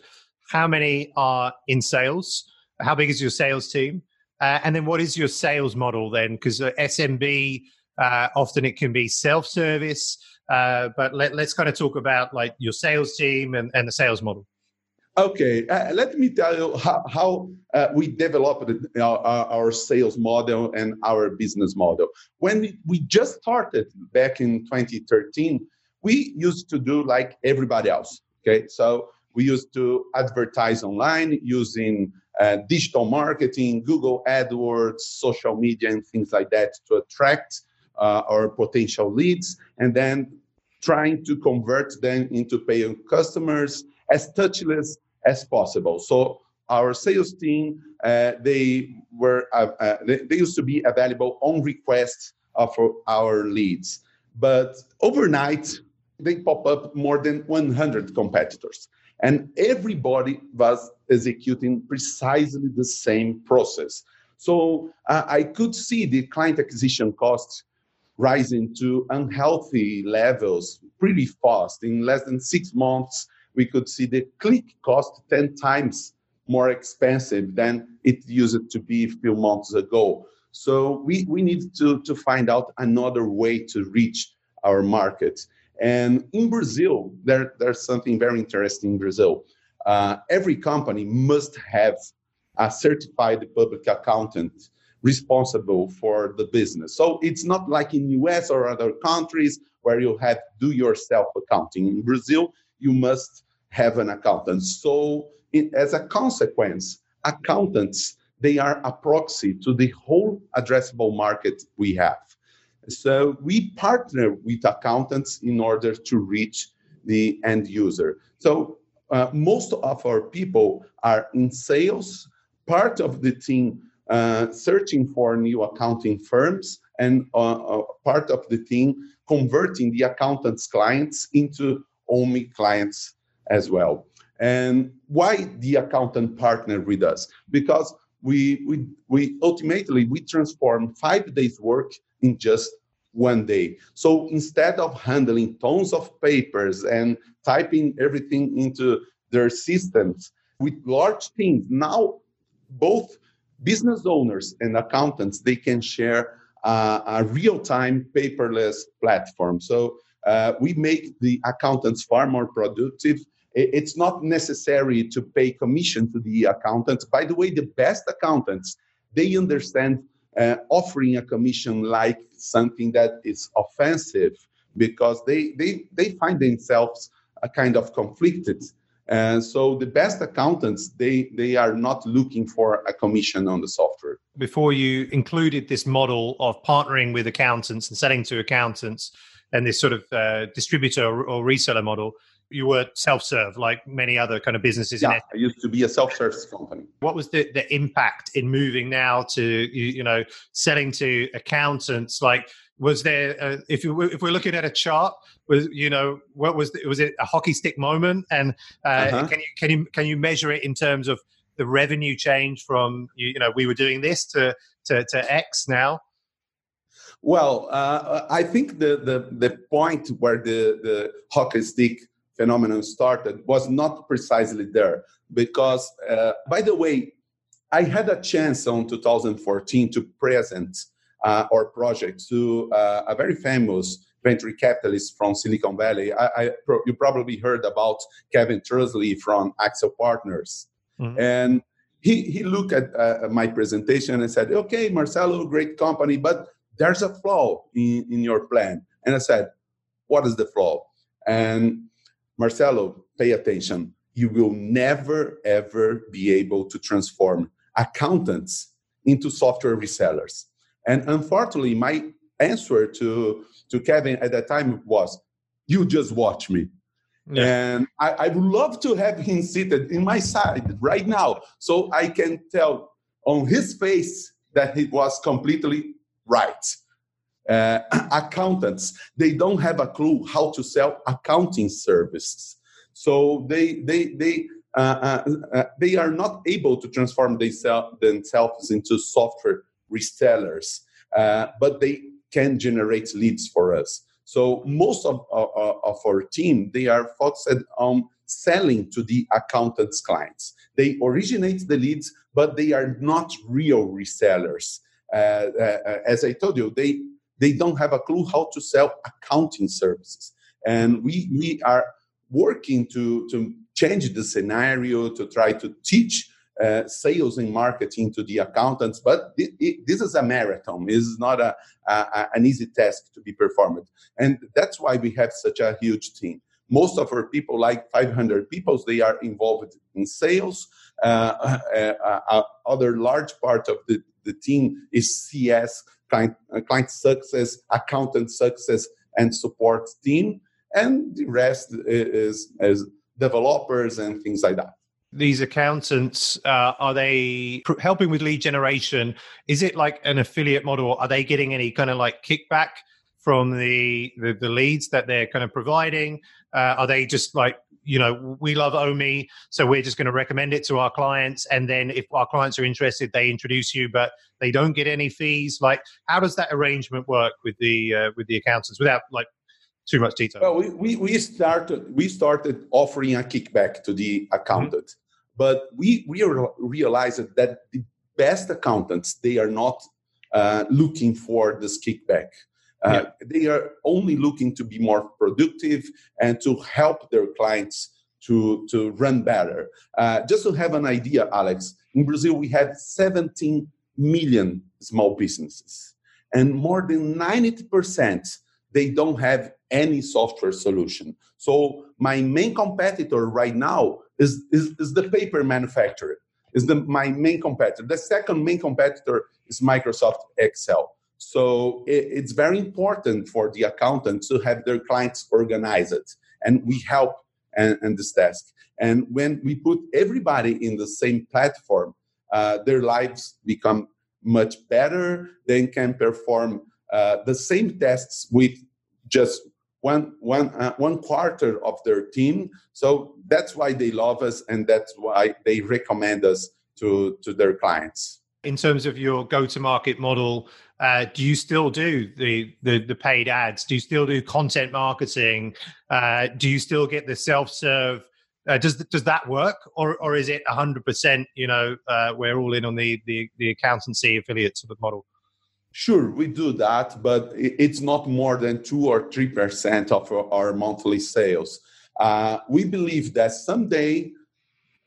how 0.50 0.68
many 0.68 1.12
are 1.18 1.54
in 1.68 1.82
sales? 1.82 2.52
How 2.80 2.96
big 2.96 3.10
is 3.10 3.20
your 3.20 3.32
sales 3.32 3.70
team? 3.70 4.02
Uh, 4.40 4.60
and 4.64 4.76
then, 4.76 4.86
what 4.86 5.02
is 5.02 5.18
your 5.18 5.28
sales 5.28 5.76
model 5.76 6.10
then? 6.10 6.34
Because 6.34 6.62
uh, 6.62 6.72
SMB 6.80 7.64
uh, 7.98 8.28
often 8.36 8.64
it 8.66 8.78
can 8.78 8.94
be 8.94 9.08
self-service 9.08 10.18
uh, 10.50 10.90
but 10.96 11.14
let, 11.14 11.34
us 11.34 11.54
kind 11.54 11.70
of 11.70 11.78
talk 11.78 11.96
about 11.96 12.34
like 12.34 12.56
your 12.58 12.74
sales 12.74 13.16
team 13.16 13.56
and, 13.56 13.72
and 13.74 13.88
the 13.88 13.92
sales 13.92 14.22
model. 14.22 14.46
Okay, 15.18 15.68
uh, 15.68 15.92
let 15.94 16.20
me 16.20 16.30
tell 16.30 16.56
you 16.56 16.78
how, 16.78 17.04
how 17.10 17.50
uh, 17.74 17.88
we 17.94 18.08
developed 18.08 18.72
our, 19.02 19.18
our, 19.18 19.72
sales 19.72 20.16
model 20.16 20.72
and 20.74 20.94
our 21.04 21.32
business 21.32 21.76
model. 21.76 22.08
When 22.38 22.62
we, 22.62 22.78
we 22.86 23.00
just 23.00 23.42
started 23.42 23.88
back 24.14 24.42
in 24.42 24.66
2013, 24.66 25.66
we 26.04 26.34
used 26.36 26.70
to 26.70 26.78
do 26.78 27.04
like 27.04 27.36
everybody 27.44 27.90
else. 27.90 28.22
Okay, 28.48 28.68
so 28.68 29.10
we 29.34 29.44
used 29.44 29.74
to 29.74 30.06
advertise 30.16 30.84
online 30.84 31.40
using 31.44 32.14
uh, 32.40 32.58
digital 32.70 33.06
marketing, 33.06 33.84
Google 33.84 34.24
AdWords, 34.28 35.00
social 35.00 35.56
media, 35.56 35.90
and 35.90 36.06
things 36.06 36.32
like 36.32 36.52
that 36.52 36.74
to 36.88 36.96
attract 36.98 37.62
uh, 37.98 38.24
our 38.30 38.50
potential 38.50 39.12
leads, 39.12 39.58
and 39.78 39.94
then 39.94 40.32
trying 40.82 41.24
to 41.26 41.36
convert 41.36 42.00
them 42.02 42.28
into 42.32 42.60
paying 42.60 42.96
customers 43.10 43.84
as 44.12 44.32
touchless 44.34 44.98
as 45.26 45.44
possible. 45.46 46.00
So 46.00 46.42
our 46.70 46.94
sales 46.94 47.34
team, 47.34 47.82
uh, 48.04 48.34
they 48.42 48.96
were 49.12 49.48
uh, 49.54 49.72
uh, 49.80 49.98
they, 50.06 50.36
used 50.36 50.56
to 50.56 50.64
be 50.64 50.84
available 50.86 51.38
on 51.42 51.62
request 51.62 52.34
for 52.76 52.96
our 53.08 53.46
leads, 53.46 54.00
but 54.40 54.76
overnight 55.02 55.80
they 56.20 56.38
pop 56.38 56.66
up 56.66 56.96
more 56.96 57.20
than 57.20 57.44
100 57.48 58.16
competitors, 58.16 58.88
and 59.22 59.50
everybody 59.58 60.40
was 60.56 60.92
executing 61.12 61.82
precisely 61.88 62.70
the 62.76 62.84
same 62.84 63.42
process. 63.46 64.04
So 64.38 64.92
uh, 65.08 65.24
I 65.28 65.44
could 65.44 65.74
see 65.74 66.06
the 66.06 66.24
client 66.28 66.60
acquisition 66.60 67.12
costs 67.14 67.64
rising 68.18 68.76
to 68.80 69.06
unhealthy 69.12 70.04
levels 70.06 70.80
pretty 71.00 71.26
fast. 71.26 71.84
In 71.84 72.02
less 72.02 72.24
than 72.24 72.40
six 72.40 72.74
months, 72.74 73.28
we 73.56 73.66
could 73.66 73.88
see 73.88 74.06
the 74.06 74.28
click 74.40 74.66
cost 74.84 75.22
10 75.30 75.56
times 75.56 76.14
more 76.48 76.70
expensive 76.70 77.56
than 77.56 77.88
it 78.04 78.28
used 78.28 78.70
to 78.72 78.80
be 78.80 79.06
a 79.06 79.10
few 79.10 79.36
months 79.36 79.74
ago. 79.74 80.28
So 80.52 81.02
we, 81.06 81.26
we 81.28 81.42
need 81.42 81.76
to, 81.76 82.02
to 82.02 82.16
find 82.16 82.50
out 82.50 82.74
another 82.78 83.28
way 83.28 83.60
to 83.66 83.84
reach 83.86 84.34
our 84.64 84.82
market. 84.82 85.40
And 85.80 86.24
in 86.34 86.50
Brazil, 86.50 87.12
there, 87.24 87.54
there's 87.60 87.86
something 87.86 88.18
very 88.18 88.40
interesting 88.40 88.94
in 88.94 88.98
Brazil. 88.98 89.44
Uh, 89.86 90.18
every 90.30 90.56
company 90.56 91.06
must 91.06 91.58
have 91.58 91.98
a 92.58 92.72
certified 92.72 93.46
public 93.56 93.86
accountant 93.88 94.70
responsible 95.02 95.90
for 95.92 96.34
the 96.38 96.46
business. 96.46 96.96
So 96.96 97.20
it's 97.22 97.44
not 97.44 97.70
like 97.70 97.94
in 97.94 98.10
US 98.22 98.50
or 98.50 98.68
other 98.68 98.94
countries 99.06 99.60
where 99.82 100.00
you 100.00 100.18
have 100.18 100.40
do 100.60 100.72
yourself 100.72 101.28
accounting. 101.36 101.88
In 101.88 102.02
Brazil, 102.02 102.54
you 102.80 102.94
must 102.94 103.44
have 103.70 104.00
an 104.00 104.10
accountant. 104.10 104.64
So 104.64 105.30
it, 105.54 105.74
as 105.74 105.94
a 105.94 106.08
consequence, 106.08 107.00
accountants 107.24 108.18
they 108.40 108.58
are 108.58 108.82
a 108.84 108.92
proxy 108.92 109.54
to 109.56 109.74
the 109.74 109.90
whole 109.90 110.42
addressable 110.56 111.16
market 111.16 111.64
we 111.78 111.96
have. 111.96 112.20
So 112.90 113.38
we 113.42 113.72
partner 113.72 114.34
with 114.34 114.64
accountants 114.64 115.40
in 115.40 115.60
order 115.60 115.96
to 115.96 116.18
reach 116.20 116.70
the 117.06 117.40
end 117.44 117.68
user. 117.68 118.20
So 118.40 118.78
uh, 119.10 119.30
most 119.34 119.74
of 119.74 120.06
our 120.06 120.22
people 120.22 120.86
are 121.04 121.28
in 121.34 121.52
sales. 121.52 122.30
Part 122.66 123.00
of 123.00 123.22
the 123.22 123.32
team 123.32 123.82
uh, 124.10 124.52
searching 124.52 125.08
for 125.08 125.36
new 125.38 125.64
accounting 125.64 126.20
firms 126.20 126.80
and 127.00 127.26
uh, 127.34 127.54
uh, 127.54 127.84
part 128.04 128.30
of 128.32 128.48
the 128.50 128.58
team 128.58 128.96
converting 129.28 129.92
the 129.92 130.04
accountants 130.04 130.68
clients 130.68 131.28
into 131.34 131.84
Omie 132.10 132.54
clients 132.54 133.16
as 133.50 133.70
well. 133.70 134.06
And 134.40 134.92
why 135.08 135.50
the 135.60 135.76
accountant 135.76 136.38
partner 136.38 136.80
with 136.80 137.04
us? 137.04 137.28
Because 137.50 137.94
we, 138.22 138.64
we, 138.68 138.86
we 139.08 139.38
ultimately 139.42 140.06
we 140.06 140.22
transform 140.22 140.94
five 140.96 141.34
days 141.34 141.60
work 141.60 141.92
in 142.22 142.38
just 142.38 142.70
one 143.14 143.46
day. 143.46 143.78
So 143.94 144.28
instead 144.30 144.80
of 144.80 145.00
handling 145.00 145.58
tons 145.58 145.92
of 145.94 146.20
papers 146.22 146.84
and 146.84 147.18
typing 147.44 147.96
everything 148.00 148.58
into 148.60 149.02
their 149.32 149.50
systems, 149.50 150.32
with 150.60 150.82
large 150.86 151.34
teams. 151.34 151.66
Now, 151.70 152.20
both 152.70 153.18
business 153.64 154.04
owners 154.06 154.56
and 154.62 154.78
accountants 154.78 155.40
they 155.40 155.56
can 155.56 155.82
share 155.82 156.40
uh, 156.64 157.02
a 157.08 157.24
real-time 157.24 158.06
paperless 158.16 158.78
platform. 159.02 159.62
So 159.62 159.98
uh, 160.26 160.54
we 160.60 160.74
make 160.74 161.18
the 161.20 161.40
accountants 161.46 162.04
far 162.04 162.28
more 162.28 162.48
productive. 162.48 163.20
It's 163.54 163.98
not 163.98 164.24
necessary 164.24 165.08
to 165.10 165.22
pay 165.22 165.52
commission 165.52 166.12
to 166.12 166.20
the 166.20 166.46
accountants. 166.46 167.06
By 167.06 167.26
the 167.26 167.34
way, 167.34 167.50
the 167.50 167.68
best 167.78 168.04
accountants 168.08 168.78
they 169.14 169.36
understand 169.36 170.04
uh, 170.38 170.58
offering 170.70 171.18
a 171.18 171.22
commission 171.22 171.82
like 171.82 172.20
something 172.38 172.92
that 172.92 173.22
is 173.24 173.50
offensive 173.56 174.34
because 174.76 175.24
they 175.26 175.54
they 175.58 175.86
they 175.94 176.12
find 176.12 176.40
themselves 176.40 177.10
a 177.42 177.50
kind 177.50 177.76
of 177.76 177.94
conflicted 177.94 178.64
and 179.10 179.44
so 179.44 179.76
the 179.76 179.86
best 179.86 180.22
accountants 180.22 180.90
they 180.90 181.30
they 181.36 181.56
are 181.56 181.74
not 181.74 182.06
looking 182.06 182.48
for 182.48 182.84
a 182.88 182.94
commission 182.94 183.48
on 183.48 183.62
the 183.62 183.68
software. 183.68 184.18
Before 184.38 184.74
you 184.74 185.08
included 185.12 185.68
this 185.68 185.86
model 185.86 186.36
of 186.40 186.62
partnering 186.64 187.14
with 187.14 187.28
accountants 187.28 187.90
and 187.90 187.98
selling 187.98 188.24
to 188.24 188.40
accountants 188.40 189.12
and 189.54 189.66
this 189.66 189.80
sort 189.80 189.94
of 189.94 190.04
uh, 190.12 190.48
distributor 190.48 191.06
or, 191.06 191.24
or 191.24 191.44
reseller 191.44 191.84
model 191.84 192.14
you 192.50 192.66
were 192.66 192.86
self-serve 192.94 193.58
like 193.58 193.86
many 193.88 194.18
other 194.18 194.40
kind 194.40 194.56
of 194.56 194.62
businesses 194.62 195.02
yeah, 195.02 195.20
i 195.34 195.36
used 195.36 195.60
to 195.60 195.68
be 195.68 195.84
a 195.84 195.90
self-service 195.90 196.46
company. 196.46 196.84
What 197.00 197.16
was 197.16 197.30
the, 197.30 197.52
the 197.54 197.74
impact 197.74 198.32
in 198.36 198.50
moving 198.50 198.90
now 198.90 199.24
to 199.32 199.44
you, 199.44 199.86
you 199.86 200.04
know 200.04 200.24
selling 200.54 200.92
to 200.94 201.30
accountants? 201.34 202.22
Like 202.22 202.50
was 202.80 203.04
there 203.04 203.36
uh, 203.42 203.58
if 203.70 203.84
you 203.84 204.02
if 204.02 204.22
we're 204.22 204.32
looking 204.32 204.56
at 204.56 204.66
a 204.66 204.70
chart 204.70 205.14
was 205.48 205.68
you 205.72 205.90
know 205.90 206.20
what 206.34 206.56
was 206.56 206.72
the, 206.72 206.86
was 206.88 207.00
it 207.00 207.16
a 207.20 207.26
hockey 207.26 207.54
stick 207.54 207.78
moment 207.78 208.26
and 208.32 208.54
uh, 208.86 208.88
uh-huh. 208.88 209.28
can 209.28 209.40
you 209.40 209.46
can 209.58 209.70
you 209.72 209.86
can 209.94 210.06
you 210.06 210.18
measure 210.18 210.52
it 210.52 210.64
in 210.64 210.74
terms 210.74 211.08
of 211.08 211.20
the 211.58 211.66
revenue 211.66 212.16
change 212.16 212.64
from 212.66 213.08
you, 213.16 213.30
you 213.30 213.40
know 213.40 213.52
we 213.56 213.66
were 213.66 213.74
doing 213.74 214.02
this 214.02 214.26
to 214.26 214.56
to, 214.86 215.06
to 215.10 215.34
x 215.34 215.68
now 215.68 216.00
well 217.22 217.68
uh, 217.72 218.26
i 218.30 218.44
think 218.44 218.80
the, 218.80 218.98
the 218.98 219.28
the 219.38 219.58
point 219.70 220.10
where 220.20 220.38
the 220.38 220.80
the 220.84 221.12
hockey 221.32 221.62
stick 221.62 222.00
phenomenon 222.36 222.84
started 222.84 223.46
was 223.48 223.68
not 223.70 224.08
precisely 224.08 224.66
there 224.66 225.04
because 225.34 225.92
uh, 226.08 226.34
by 226.48 226.62
the 226.62 226.76
way 226.76 227.12
i 227.72 227.82
had 227.82 228.08
a 228.08 228.22
chance 228.22 228.68
on 228.68 228.88
2014 228.88 229.92
to 229.92 230.02
present 230.20 230.78
uh, 231.24 231.46
our 231.54 231.66
project 231.66 232.28
to 232.30 232.72
uh, 232.72 233.04
a 233.08 233.16
very 233.16 233.36
famous 233.36 234.06
venture 234.24 234.52
capitalist 234.52 235.18
from 235.18 235.36
Silicon 235.36 235.78
Valley. 235.78 236.14
I, 236.14 236.28
I 236.38 236.52
you 236.86 236.94
probably 236.94 237.38
heard 237.38 237.64
about 237.66 237.98
Kevin 238.34 238.62
Efrusy 238.62 239.20
from 239.20 239.54
Accel 239.60 239.92
Partners. 239.98 240.68
Mm-hmm. 241.00 241.20
And 241.20 241.62
he, 242.02 242.24
he 242.24 242.44
looked 242.44 242.74
at 242.74 242.96
uh, 242.96 243.28
my 243.30 243.48
presentation 243.48 244.22
and 244.22 244.32
said, 244.32 244.52
okay, 244.52 244.90
Marcelo, 244.90 245.46
great 245.46 245.78
company, 245.78 246.18
but 246.18 246.48
there's 246.78 247.02
a 247.02 247.14
flaw 247.14 247.64
in, 247.76 248.06
in 248.12 248.22
your 248.24 248.48
plan. 248.48 248.86
And 249.06 249.16
I 249.16 249.20
said, 249.20 249.50
what 250.08 250.26
is 250.26 250.36
the 250.36 250.46
flaw? 250.46 250.84
And 251.28 251.86
Marcelo, 252.38 253.04
pay 253.18 253.32
attention. 253.32 253.94
You 254.14 254.30
will 254.30 254.52
never, 254.52 255.40
ever 255.46 256.04
be 256.12 256.34
able 256.34 256.66
to 256.66 256.80
transform 256.80 257.52
accountants 257.76 258.74
into 259.06 259.30
software 259.30 259.78
resellers. 259.78 260.46
And 260.88 261.08
unfortunately, 261.08 261.76
my 261.76 262.06
answer 262.40 262.88
to, 262.88 263.46
to 263.70 263.80
Kevin 263.80 264.16
at 264.18 264.32
that 264.32 264.48
time 264.48 264.82
was, 264.86 265.20
You 265.68 265.86
just 265.86 266.14
watch 266.14 266.50
me. 266.50 266.70
Yeah. 267.30 267.44
And 267.44 267.88
I, 268.00 268.12
I, 268.12 268.28
would 268.30 268.44
love 268.44 268.80
to 268.82 268.96
have 268.96 269.20
him 269.20 269.42
seated 269.42 269.92
in 269.92 270.02
my 270.06 270.18
side 270.18 270.78
right 270.80 271.06
now 271.06 271.42
so 271.60 271.92
I 271.92 272.08
can 272.08 272.40
tell 272.50 272.94
on 273.26 273.46
his 273.46 273.74
face 273.74 274.32
that 274.54 274.78
he 274.78 274.86
was 274.86 275.20
completely 275.20 275.96
right. 276.26 276.66
Uh, 277.50 277.80
accountants, 278.14 278.98
they 279.18 279.34
don't 279.34 279.62
have 279.62 279.82
a 279.82 279.88
clue 279.88 280.26
how 280.26 280.52
to 280.52 280.64
sell 280.64 281.02
accounting 281.06 281.68
services. 281.68 282.56
So 282.94 283.46
they, 283.50 283.82
they, 283.82 284.14
they, 284.14 284.48
uh, 284.78 285.24
uh, 285.26 285.30
uh 285.54 285.64
they 285.82 285.98
are 285.98 286.12
not 286.12 286.44
able 286.48 286.78
to 286.78 286.88
transform 286.88 287.38
themselves 287.38 288.72
into 288.72 288.98
software 288.98 289.64
resellers, 289.92 290.82
uh, 291.16 291.48
but 291.60 291.80
they 291.80 292.02
can 292.32 292.60
generate 292.60 293.14
leads 293.16 293.48
for 293.48 293.76
us. 293.76 294.04
So 294.26 294.62
most 294.66 295.06
of, 295.06 295.26
of, 295.32 295.50
of 295.84 295.98
our 296.06 296.22
team, 296.22 296.70
they 296.74 296.88
are 296.88 297.12
focused 297.18 297.64
on 297.78 298.10
selling 298.26 298.92
to 298.92 299.04
the 299.04 299.26
accountants 299.34 300.02
clients. 300.02 300.54
They 300.76 300.98
originate 301.02 301.68
the 301.68 301.78
leads, 301.78 302.14
but 302.34 302.58
they 302.58 302.74
are 302.74 302.98
not 303.00 303.34
real 303.48 303.88
resellers. 303.88 304.80
Uh, 305.14 305.18
uh, 305.60 306.00
as 306.06 306.26
I 306.26 306.34
told 306.34 306.58
you, 306.58 306.74
they 306.76 307.02
they 307.40 307.54
don't 307.54 307.78
have 307.78 307.94
a 307.94 308.00
clue 308.00 308.26
how 308.26 308.50
to 308.54 308.60
sell 308.60 308.94
accounting 309.06 309.70
services, 309.70 310.34
and 310.66 311.04
we 311.04 311.30
we 311.32 311.62
are 311.64 311.86
working 312.30 312.86
to 312.88 313.28
to 313.30 313.54
change 313.76 314.14
the 314.14 314.24
scenario 314.24 315.10
to 315.10 315.28
try 315.28 315.54
to 315.54 315.74
teach 315.84 316.30
uh, 316.64 316.88
sales 316.88 317.38
and 317.38 317.52
marketing 317.52 318.14
to 318.14 318.24
the 318.24 318.40
accountants, 318.40 319.00
but 319.00 319.34
it, 319.38 319.86
this 319.86 320.02
is 320.02 320.16
a 320.16 320.24
marathon. 320.24 320.86
This 320.86 321.04
is 321.04 321.20
not 321.20 321.40
a, 321.40 321.56
a, 321.88 322.28
an 322.34 322.46
easy 322.46 322.68
task 322.68 323.14
to 323.14 323.22
be 323.22 323.34
performed. 323.34 323.88
And 324.18 324.40
that's 324.56 324.80
why 324.80 324.96
we 324.96 325.12
have 325.12 325.32
such 325.34 325.60
a 325.60 325.78
huge 325.82 326.14
team. 326.14 326.42
Most 326.70 326.98
of 326.98 327.12
our 327.14 327.28
people, 327.28 327.60
like 327.60 327.90
500 327.92 328.50
people, 328.50 328.82
they 328.86 329.02
are 329.02 329.18
involved 329.22 329.76
in 329.96 330.06
sales. 330.06 330.68
Uh, 331.02 331.60
uh, 331.76 331.94
uh, 332.04 332.20
uh 332.30 332.44
other 332.66 332.98
large 332.98 333.40
part 333.40 333.70
of 333.70 333.78
the, 333.88 334.02
the 334.26 334.34
team 334.34 334.88
is 334.92 335.28
CS, 335.28 335.84
client, 336.10 336.36
uh, 336.54 336.60
client 336.62 336.90
success, 336.90 337.60
accountant 337.72 338.32
success, 338.32 338.88
and 339.16 339.34
support 339.34 339.90
team. 340.04 340.42
And 340.74 341.16
the 341.16 341.26
rest 341.26 341.74
is, 341.86 342.52
is 342.60 342.88
developers 343.18 344.00
and 344.00 344.22
things 344.22 344.44
like 344.44 344.58
that 344.58 344.74
these 345.14 345.42
accountants 345.42 346.38
uh, 346.46 346.74
are 346.80 346.94
they 346.94 347.62
pr- 347.66 347.80
helping 347.80 348.10
with 348.10 348.22
lead 348.22 348.42
generation? 348.42 349.16
Is 349.48 349.64
it 349.64 349.76
like 349.76 350.00
an 350.04 350.20
affiliate 350.20 350.66
model 350.66 350.96
are 350.96 351.08
they 351.08 351.24
getting 351.24 351.54
any 351.54 351.72
kind 351.72 351.90
of 351.90 351.98
like 351.98 352.24
kickback 352.24 352.70
from 353.20 353.58
the 353.58 354.12
the, 354.18 354.34
the 354.34 354.50
leads 354.50 354.90
that 354.90 355.08
they're 355.08 355.28
kind 355.28 355.44
of 355.44 355.54
providing? 355.54 356.20
Uh, 356.54 356.76
are 356.78 356.88
they 356.88 357.06
just 357.06 357.36
like 357.36 357.58
you 357.84 357.98
know 357.98 358.38
we 358.42 358.54
love 358.54 358.74
Omie 358.74 359.28
so 359.50 359.66
we're 359.66 359.82
just 359.82 359.98
going 359.98 360.08
to 360.08 360.12
recommend 360.12 360.54
it 360.54 360.66
to 360.66 360.78
our 360.78 360.92
clients 360.92 361.46
and 361.48 361.70
then 361.70 361.90
if 361.90 362.06
our 362.12 362.28
clients 362.28 362.60
are 362.60 362.66
interested 362.66 363.10
they 363.14 363.30
introduce 363.30 363.74
you 363.74 363.88
but 363.88 364.12
they 364.40 364.52
don't 364.52 364.74
get 364.74 364.88
any 364.88 365.10
fees? 365.10 365.60
Like 365.62 365.82
how 366.08 366.20
does 366.20 366.36
that 366.36 366.50
arrangement 366.52 367.08
work 367.08 367.34
with 367.44 367.56
the 367.60 367.96
uh, 367.96 368.12
with 368.18 368.28
the 368.28 368.36
accountants 368.36 368.80
without 368.80 369.02
like 369.12 369.28
too 369.88 370.00
much 370.00 370.16
detail? 370.16 370.42
Well, 370.42 370.56
we, 370.56 370.70
we, 370.70 370.96
we 370.96 371.18
started 371.18 371.96
we 371.96 372.08
started 372.08 372.66
offering 372.72 373.16
a 373.16 373.24
kickback 373.24 373.84
to 373.84 373.94
the 373.94 374.28
accountant, 374.32 374.86
mm-hmm. 374.86 375.38
but 375.38 375.70
we 375.76 376.06
we 376.08 376.24
realized 376.58 377.36
that 377.36 377.60
the 377.72 377.84
best 378.18 378.50
accountants 378.50 379.16
they 379.16 379.38
are 379.38 379.50
not 379.50 379.82
uh, 380.34 380.66
looking 380.70 381.16
for 381.16 381.58
this 381.60 381.80
kickback. 381.84 382.30
Uh, 382.84 383.06
yeah. 383.06 383.26
They 383.26 383.46
are 383.48 383.72
only 383.84 384.18
looking 384.18 384.56
to 384.56 384.64
be 384.64 384.78
more 384.78 385.10
productive 385.18 385.90
and 386.22 386.40
to 386.42 386.58
help 386.58 387.10
their 387.10 387.28
clients 387.38 387.98
to 388.26 388.68
to 388.72 388.92
run 388.92 389.24
better. 389.24 389.70
Uh, 389.98 390.22
just 390.28 390.44
to 390.44 390.52
have 390.52 390.74
an 390.74 390.86
idea, 390.86 391.30
Alex, 391.32 391.76
in 391.96 392.06
Brazil 392.06 392.34
we 392.34 392.50
have 392.50 392.76
17 392.76 393.68
million 393.98 394.62
small 394.80 395.16
businesses, 395.16 395.96
and 396.34 396.54
more 396.54 396.86
than 396.88 397.18
90 397.18 397.64
percent 397.64 398.28
they 398.74 398.90
don't 398.90 399.20
have 399.20 399.52
any 399.72 400.02
software 400.02 400.52
solution. 400.52 401.16
So 401.38 401.86
my 402.00 402.22
main 402.22 402.54
competitor 402.54 403.28
right 403.28 403.56
now 403.56 404.00
is, 404.20 404.44
is, 404.52 404.74
is 404.80 404.94
the 404.94 405.10
paper 405.10 405.44
manufacturer, 405.44 406.18
is 406.54 406.66
the, 406.66 406.76
my 406.76 407.10
main 407.10 407.42
competitor. 407.42 407.84
The 407.88 407.98
second 407.98 408.44
main 408.44 408.60
competitor 408.60 409.26
is 409.48 409.60
Microsoft 409.60 410.20
Excel. 410.38 410.96
So 411.18 411.84
it, 411.88 412.08
it's 412.12 412.32
very 412.32 412.60
important 412.60 413.28
for 413.30 413.52
the 413.52 413.64
accountants 413.64 414.28
to 414.30 414.40
have 414.40 414.64
their 414.66 414.80
clients 414.80 415.28
organized, 415.32 416.18
and 416.44 416.62
we 416.66 416.84
help 416.88 417.16
in, 417.58 417.78
in 417.82 417.96
this 417.96 418.12
task. 418.14 418.54
And 418.80 419.08
when 419.12 419.42
we 419.44 419.56
put 419.56 419.80
everybody 419.94 420.64
in 420.64 420.78
the 420.78 420.88
same 420.88 421.26
platform, 421.32 421.96
uh, 422.32 422.60
their 422.66 422.82
lives 422.82 423.40
become 423.46 423.88
much 424.24 424.56
better. 424.70 425.32
They 425.48 425.66
can 425.68 425.94
perform 425.96 426.62
uh, 426.92 427.18
the 427.26 427.36
same 427.36 427.80
tests 427.80 428.28
with 428.32 428.58
just 429.08 429.42
one 429.82 430.16
one 430.20 430.50
uh, 430.56 430.74
one 430.78 430.98
quarter 431.00 431.64
of 431.64 431.76
their 431.86 432.06
team. 432.08 432.50
So 432.74 433.16
that's 433.28 433.56
why 433.56 433.74
they 433.74 433.92
love 433.92 434.22
us, 434.24 434.44
and 434.50 434.68
that's 434.68 434.94
why 434.98 435.36
they 435.46 435.62
recommend 435.62 436.26
us 436.26 436.50
to 436.80 437.18
to 437.24 437.34
their 437.34 437.56
clients. 437.56 438.22
In 438.44 438.56
terms 438.56 438.86
of 438.86 438.98
your 438.98 439.28
go-to-market 439.28 440.00
model, 440.00 440.48
uh, 440.80 441.06
do 441.14 441.24
you 441.24 441.36
still 441.36 441.70
do 441.70 442.10
the, 442.16 442.56
the, 442.64 442.78
the 442.80 442.96
paid 442.96 443.28
ads? 443.28 443.66
Do 443.66 443.74
you 443.74 443.82
still 443.82 444.06
do 444.06 444.22
content 444.22 444.72
marketing? 444.72 445.56
Uh, 445.90 446.28
do 446.38 446.48
you 446.48 446.60
still 446.60 446.88
get 446.88 447.08
the 447.08 447.16
self-serve 447.16 448.04
Uh, 448.48 448.58
does 448.58 448.78
does 448.78 449.04
that 449.04 449.28
work, 449.28 449.58
or 449.76 449.98
or 449.98 450.16
is 450.16 450.30
it 450.30 450.42
hundred 450.48 450.86
percent? 450.86 451.28
You 451.36 451.48
know, 451.48 451.76
uh, 451.88 452.14
we're 452.16 452.38
all 452.38 452.54
in 452.54 452.64
on 452.64 452.76
the 452.76 453.02
the 453.06 453.30
the 453.38 453.50
accountancy 453.50 454.18
affiliate 454.18 454.58
sort 454.58 454.72
of 454.72 454.80
model. 454.80 455.06
Sure, 455.80 456.10
we 456.10 456.26
do 456.26 456.54
that, 456.54 457.04
but 457.04 457.32
it's 457.36 457.82
not 457.82 458.10
more 458.10 458.36
than 458.36 458.64
two 458.64 458.88
or 458.88 459.12
three 459.12 459.28
percent 459.28 459.92
of 459.92 460.12
our 460.12 460.52
monthly 460.52 460.98
sales. 460.98 461.60
Uh, 462.00 462.40
we 462.50 462.64
believe 462.66 463.14
that 463.14 463.32
someday 463.32 464.12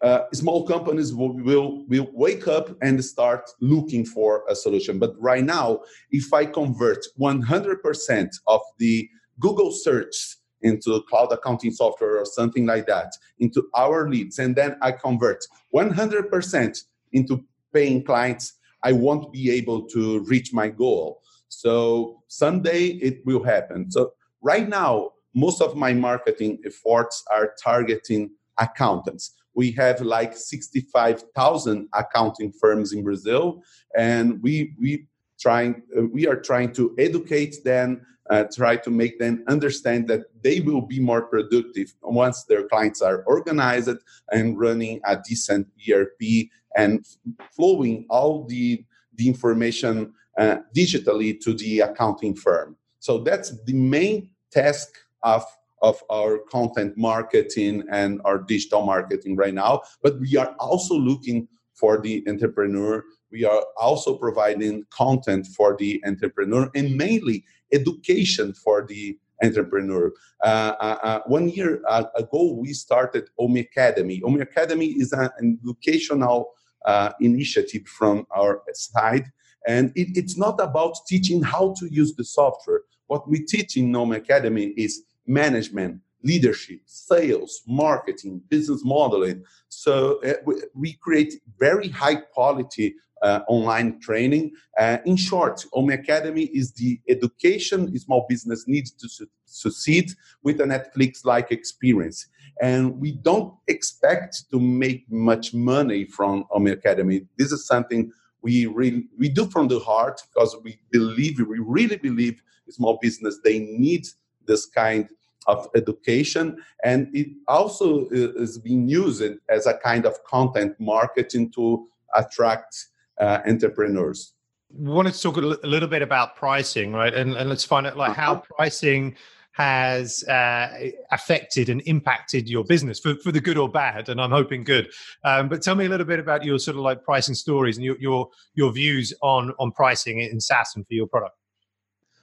uh, 0.02 0.23
small 0.35 0.66
companies 0.66 1.14
will, 1.14 1.32
will, 1.44 1.87
will 1.87 2.11
wake 2.12 2.49
up 2.49 2.76
and 2.82 3.04
start 3.04 3.49
looking 3.61 4.04
for 4.04 4.42
a 4.49 4.56
solution. 4.56 4.99
But 4.99 5.14
right 5.16 5.44
now, 5.44 5.82
if 6.11 6.35
I 6.35 6.44
convert 6.44 7.06
100% 7.20 8.28
of 8.49 8.61
the 8.78 9.09
Google 9.38 9.70
search 9.70 10.38
into 10.62 11.00
cloud 11.09 11.30
accounting 11.30 11.70
software 11.70 12.18
or 12.18 12.25
something 12.25 12.66
like 12.66 12.88
that 12.88 13.12
into 13.38 13.68
our 13.76 14.11
leads, 14.11 14.40
and 14.40 14.56
then 14.56 14.76
I 14.82 14.90
convert 14.90 15.47
100% 15.73 16.85
into 17.12 17.44
paying 17.73 18.02
clients, 18.02 18.54
I 18.82 18.92
won't 18.92 19.32
be 19.32 19.50
able 19.50 19.87
to 19.88 20.20
reach 20.20 20.52
my 20.52 20.68
goal. 20.68 21.22
So 21.49 22.22
someday 22.28 22.87
it 22.87 23.25
will 23.26 23.42
happen. 23.42 23.90
So 23.90 24.12
right 24.42 24.68
now, 24.68 25.10
most 25.34 25.60
of 25.62 25.76
my 25.76 25.92
marketing 25.92 26.58
efforts 26.64 27.22
are 27.30 27.54
targeting 27.62 28.30
accountants 28.58 29.34
we 29.54 29.72
have 29.72 30.00
like 30.00 30.37
65,000 30.37 31.88
accounting 31.94 32.52
firms 32.52 32.92
in 32.92 33.02
Brazil, 33.02 33.62
and 33.96 34.40
we 34.42 34.75
we 34.78 35.06
trying 35.40 35.82
uh, 35.96 36.04
we 36.12 36.26
are 36.26 36.37
trying 36.37 36.72
to 36.75 36.94
educate 36.99 37.56
them, 37.64 38.00
uh, 38.30 38.44
try 38.54 38.76
to 38.76 38.90
make 38.90 39.18
them 39.18 39.44
understand 39.49 40.08
that 40.08 40.22
they 40.42 40.60
will 40.60 40.82
be 40.82 41.00
more 41.00 41.22
productive 41.22 41.92
once 42.02 42.44
their 42.44 42.68
clients 42.68 43.02
are 43.02 43.22
organized 43.25 43.99
and 44.30 44.58
running 44.58 45.00
a 45.04 45.16
decent 45.28 45.66
ERP 45.88 46.49
and 46.76 47.04
flowing 47.52 48.06
all 48.10 48.44
the 48.46 48.84
the 49.14 49.28
information 49.28 50.12
uh, 50.38 50.56
digitally 50.74 51.38
to 51.40 51.52
the 51.52 51.80
accounting 51.80 52.34
firm. 52.34 52.76
So 53.00 53.18
that's 53.18 53.52
the 53.64 53.74
main 53.74 54.30
task 54.50 54.88
of 55.22 55.44
of 55.82 56.02
our 56.10 56.38
content 56.50 56.96
marketing 56.96 57.84
and 57.90 58.20
our 58.24 58.38
digital 58.38 58.82
marketing 58.84 59.36
right 59.36 59.54
now. 59.54 59.80
But 60.02 60.20
we 60.20 60.36
are 60.36 60.54
also 60.58 60.94
looking 60.94 61.48
for 61.74 61.98
the 62.00 62.22
entrepreneur. 62.28 63.02
We 63.32 63.44
are 63.44 63.64
also 63.78 64.16
providing 64.18 64.84
content 64.90 65.46
for 65.46 65.76
the 65.78 66.02
entrepreneur 66.06 66.70
and 66.74 66.96
mainly 66.96 67.44
education 67.72 68.52
for 68.52 68.86
the 68.86 69.18
entrepreneur. 69.42 70.12
Uh, 70.44 70.74
uh, 70.80 70.98
uh 71.02 71.20
one 71.26 71.48
year 71.48 71.80
uh, 71.88 72.04
ago, 72.14 72.52
we 72.52 72.74
started 72.74 73.30
Omie 73.40 73.60
Academy. 73.60 74.20
Omie 74.20 74.42
Academy 74.42 74.88
is 74.88 75.12
an 75.12 75.30
educational 75.64 76.52
uh, 76.87 77.12
initiative 77.20 77.87
from 77.87 78.26
our 78.34 78.62
side. 78.72 79.30
And 79.66 79.92
it, 79.94 80.08
it's 80.16 80.38
not 80.38 80.60
about 80.60 80.96
teaching 81.06 81.42
how 81.42 81.75
to 81.78 81.92
use 81.92 82.14
the 82.14 82.25
software. 82.25 82.82
What 83.06 83.28
we 83.28 83.44
teach 83.44 83.76
in 83.76 83.92
Omie 83.92 84.16
Academy 84.16 84.72
is 84.76 85.02
management, 85.26 86.00
leadership, 86.22 86.80
sales, 86.87 87.62
marketing, 87.66 88.42
business 88.49 88.82
modeling. 88.84 89.44
So 89.68 90.20
uh, 90.22 90.34
we, 90.44 90.54
we, 90.75 90.92
create 90.94 91.34
very 91.58 91.88
high 91.88 92.16
quality 92.16 92.94
uh, 93.22 93.40
online 93.49 94.00
training. 94.00 94.52
Uh, 94.78 94.99
in 95.04 95.16
short, 95.16 95.64
Omie 95.75 95.94
Academy 95.94 96.44
is 96.44 96.72
the 96.72 97.00
education 97.08 97.96
small 97.99 98.26
business 98.28 98.66
needs 98.66 98.90
to 98.92 99.08
su- 99.08 99.26
succeed 99.44 100.12
with 100.42 100.60
a 100.60 100.64
Netflix-like 100.64 101.50
experience. 101.50 102.26
And 102.60 103.00
we 103.00 103.13
don't 103.13 103.54
expect 103.69 104.50
to 104.50 104.60
make 104.60 105.10
much 105.10 105.54
money 105.54 106.04
from 106.04 106.45
Omie 106.52 106.73
Academy. 106.73 107.23
This 107.39 107.52
is 107.52 107.67
something 107.67 108.13
we 108.43 108.67
really 108.67 109.04
we 109.19 109.28
do 109.28 109.47
from 109.47 109.69
the 109.69 109.78
heart 109.78 110.23
because 110.32 110.56
we 110.63 110.78
believe 110.91 111.39
we 111.39 111.58
really 111.58 111.97
believe 111.97 112.43
small 112.69 112.99
business 113.02 113.41
they 113.43 113.58
need 113.58 114.06
this 114.47 114.67
kind 114.67 115.08
of 115.47 115.69
education 115.75 116.56
and 116.84 117.08
it 117.15 117.28
also 117.49 118.06
is 118.10 118.58
being 118.58 118.89
used 118.89 119.23
as 119.49 119.67
a 119.67 119.75
kind 119.75 120.06
of 120.06 120.23
content 120.25 120.75
marketing 120.78 121.50
to 121.50 121.86
attract 122.15 122.86
uh, 123.19 123.41
entrepreneurs 123.47 124.34
we 124.73 124.91
wanted 124.91 125.13
to 125.13 125.21
talk 125.21 125.36
a 125.36 125.41
little 125.41 125.89
bit 125.89 126.02
about 126.02 126.36
pricing 126.36 126.93
right 126.93 127.15
and, 127.15 127.34
and 127.34 127.49
let's 127.49 127.65
find 127.65 127.86
out 127.86 127.97
like 127.97 128.15
how 128.15 128.34
uh-huh. 128.34 128.43
pricing 128.56 129.17
has 129.60 130.25
uh, 130.25 130.90
affected 131.10 131.68
and 131.68 131.82
impacted 131.84 132.49
your 132.49 132.64
business 132.64 132.99
for, 132.99 133.14
for 133.16 133.30
the 133.30 133.40
good 133.40 133.58
or 133.58 133.68
bad 133.68 134.08
and 134.08 134.18
i'm 134.18 134.30
hoping 134.30 134.64
good. 134.64 134.88
Um, 135.23 135.50
but 135.50 135.60
tell 135.60 135.75
me 135.75 135.84
a 135.84 135.88
little 135.88 136.06
bit 136.06 136.18
about 136.18 136.42
your 136.44 136.58
sort 136.58 136.76
of 136.78 136.82
like 136.82 137.04
pricing 137.04 137.34
stories 137.34 137.76
and 137.76 137.84
your 137.84 137.99
your, 137.99 138.28
your 138.54 138.73
views 138.73 139.12
on 139.20 139.52
on 139.58 139.70
pricing 139.73 140.20
in 140.20 140.40
saas 140.40 140.73
and 140.76 140.86
for 140.86 140.94
your 140.94 141.06
product. 141.06 141.36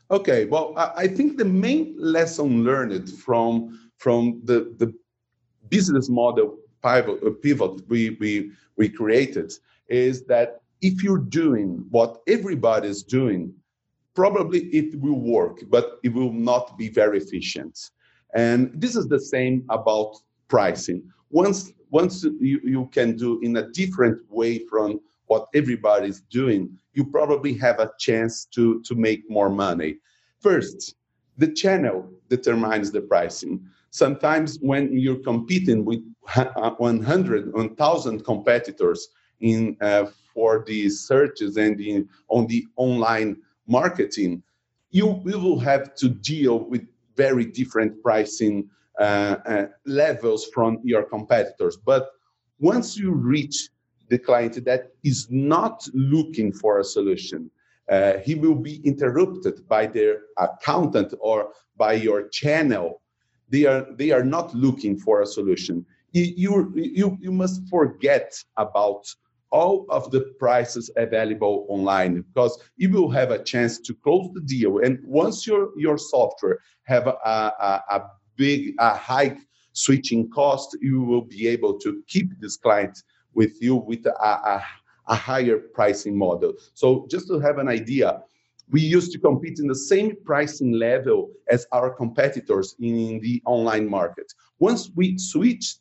Okay, 0.09 0.45
well, 0.45 0.73
I 1.03 1.07
think 1.07 1.37
the 1.37 1.45
main 1.67 1.95
lesson 1.99 2.63
learned 2.63 3.07
from 3.25 3.51
from 3.97 4.41
the 4.49 4.59
the 4.81 4.89
business 5.69 6.09
model 6.09 6.57
pivot, 6.81 7.19
uh, 7.23 7.31
pivot 7.43 7.87
we, 7.87 8.17
we 8.21 8.51
we 8.77 8.89
created 8.89 9.51
is 9.89 10.25
that 10.25 10.61
if 10.81 11.03
you're 11.03 11.25
doing 11.41 11.85
what 11.91 12.21
everybody's 12.27 13.03
doing, 13.03 13.53
probably 14.17 14.61
it 14.79 14.99
will 14.99 15.21
work, 15.37 15.59
but 15.69 15.99
it 16.03 16.11
will 16.11 16.33
not 16.33 16.75
be 16.75 16.89
very 16.89 17.19
efficient. 17.19 17.91
And 18.33 18.71
this 18.73 18.95
is 18.95 19.07
the 19.07 19.19
same 19.19 19.63
about 19.69 20.15
pricing. 20.47 21.03
Once 21.29 21.71
once 21.91 22.23
you, 22.23 22.59
you 22.63 22.89
can 22.91 23.15
do 23.15 23.39
in 23.41 23.55
a 23.57 23.69
different 23.81 24.19
way 24.29 24.53
from 24.69 24.99
what 25.27 25.47
everybody's 25.53 26.21
doing, 26.39 26.61
you 26.93 27.05
probably 27.05 27.53
have 27.65 27.79
a 27.79 27.91
chance 27.99 28.45
to, 28.55 28.81
to 28.87 28.95
make 28.95 29.21
more 29.29 29.49
money. 29.49 29.97
First, 30.39 30.95
the 31.37 31.49
channel 31.61 32.09
determines 32.27 32.91
the 32.91 33.01
pricing. 33.01 33.53
Sometimes 33.91 34.57
when 34.61 34.97
you're 34.97 35.23
competing 35.31 35.85
with 35.85 36.01
100, 36.77 37.53
1,000 37.53 38.25
competitors 38.25 39.07
in 39.39 39.77
uh, 39.79 40.05
for 40.33 40.63
the 40.67 40.89
searches 40.89 41.57
and 41.57 41.79
in, 41.79 42.09
on 42.29 42.47
the 42.47 42.65
online 42.75 43.37
marketing, 43.67 44.43
you, 44.91 45.21
you 45.25 45.39
will 45.39 45.59
have 45.59 45.95
to 45.95 46.09
deal 46.09 46.59
with 46.69 46.87
very 47.15 47.45
different 47.45 48.01
pricing 48.01 48.69
uh, 48.99 49.37
uh, 49.45 49.65
levels 49.85 50.47
from 50.53 50.79
your 50.83 51.03
competitors. 51.03 51.77
But 51.77 52.09
once 52.59 52.97
you 52.97 53.11
reach 53.11 53.69
the 54.09 54.17
client 54.17 54.63
that 54.65 54.91
is 55.03 55.27
not 55.29 55.87
looking 55.93 56.51
for 56.51 56.79
a 56.79 56.83
solution, 56.83 57.51
uh, 57.89 58.17
he 58.25 58.35
will 58.35 58.55
be 58.55 58.81
interrupted 58.83 59.67
by 59.67 59.87
their 59.87 60.21
accountant 60.37 61.13
or 61.19 61.49
by 61.77 61.93
your 61.93 62.27
channel. 62.29 63.01
They 63.49 63.65
are 63.65 63.85
they 63.95 64.11
are 64.11 64.23
not 64.23 64.53
looking 64.53 64.97
for 64.97 65.21
a 65.21 65.25
solution. 65.25 65.85
You 66.11 66.71
you 66.75 67.17
you 67.21 67.31
must 67.31 67.67
forget 67.69 68.33
about 68.57 69.05
all 69.51 69.85
of 69.89 70.11
the 70.11 70.21
prices 70.39 70.89
available 70.97 71.65
online 71.69 72.21
because 72.21 72.59
you 72.75 72.89
will 72.89 73.09
have 73.09 73.31
a 73.31 73.43
chance 73.43 73.79
to 73.79 73.93
close 73.93 74.29
the 74.33 74.41
deal. 74.41 74.79
And 74.79 74.99
once 75.05 75.47
your 75.47 75.69
your 75.77 75.97
software 75.97 76.59
have 76.83 77.07
a, 77.07 77.11
a, 77.25 77.83
a 77.89 78.01
big 78.35 78.75
a 78.79 78.95
high 78.95 79.37
switching 79.73 80.29
cost, 80.29 80.77
you 80.81 81.01
will 81.01 81.21
be 81.21 81.47
able 81.47 81.77
to 81.79 82.03
keep 82.07 82.39
this 82.39 82.57
client 82.57 83.03
with 83.33 83.61
you 83.61 83.75
with 83.75 84.05
a, 84.05 84.13
a 84.23 84.63
a 85.07 85.15
higher 85.15 85.57
pricing 85.73 86.17
model. 86.17 86.53
So 86.73 87.07
just 87.09 87.27
to 87.27 87.39
have 87.39 87.57
an 87.57 87.67
idea, 87.67 88.21
we 88.69 88.81
used 88.81 89.11
to 89.13 89.19
compete 89.19 89.59
in 89.59 89.67
the 89.67 89.75
same 89.75 90.15
pricing 90.25 90.73
level 90.73 91.31
as 91.49 91.65
our 91.71 91.89
competitors 91.89 92.75
in 92.79 93.19
the 93.21 93.41
online 93.45 93.89
market. 93.89 94.31
Once 94.59 94.89
we 94.95 95.17
switched 95.17 95.79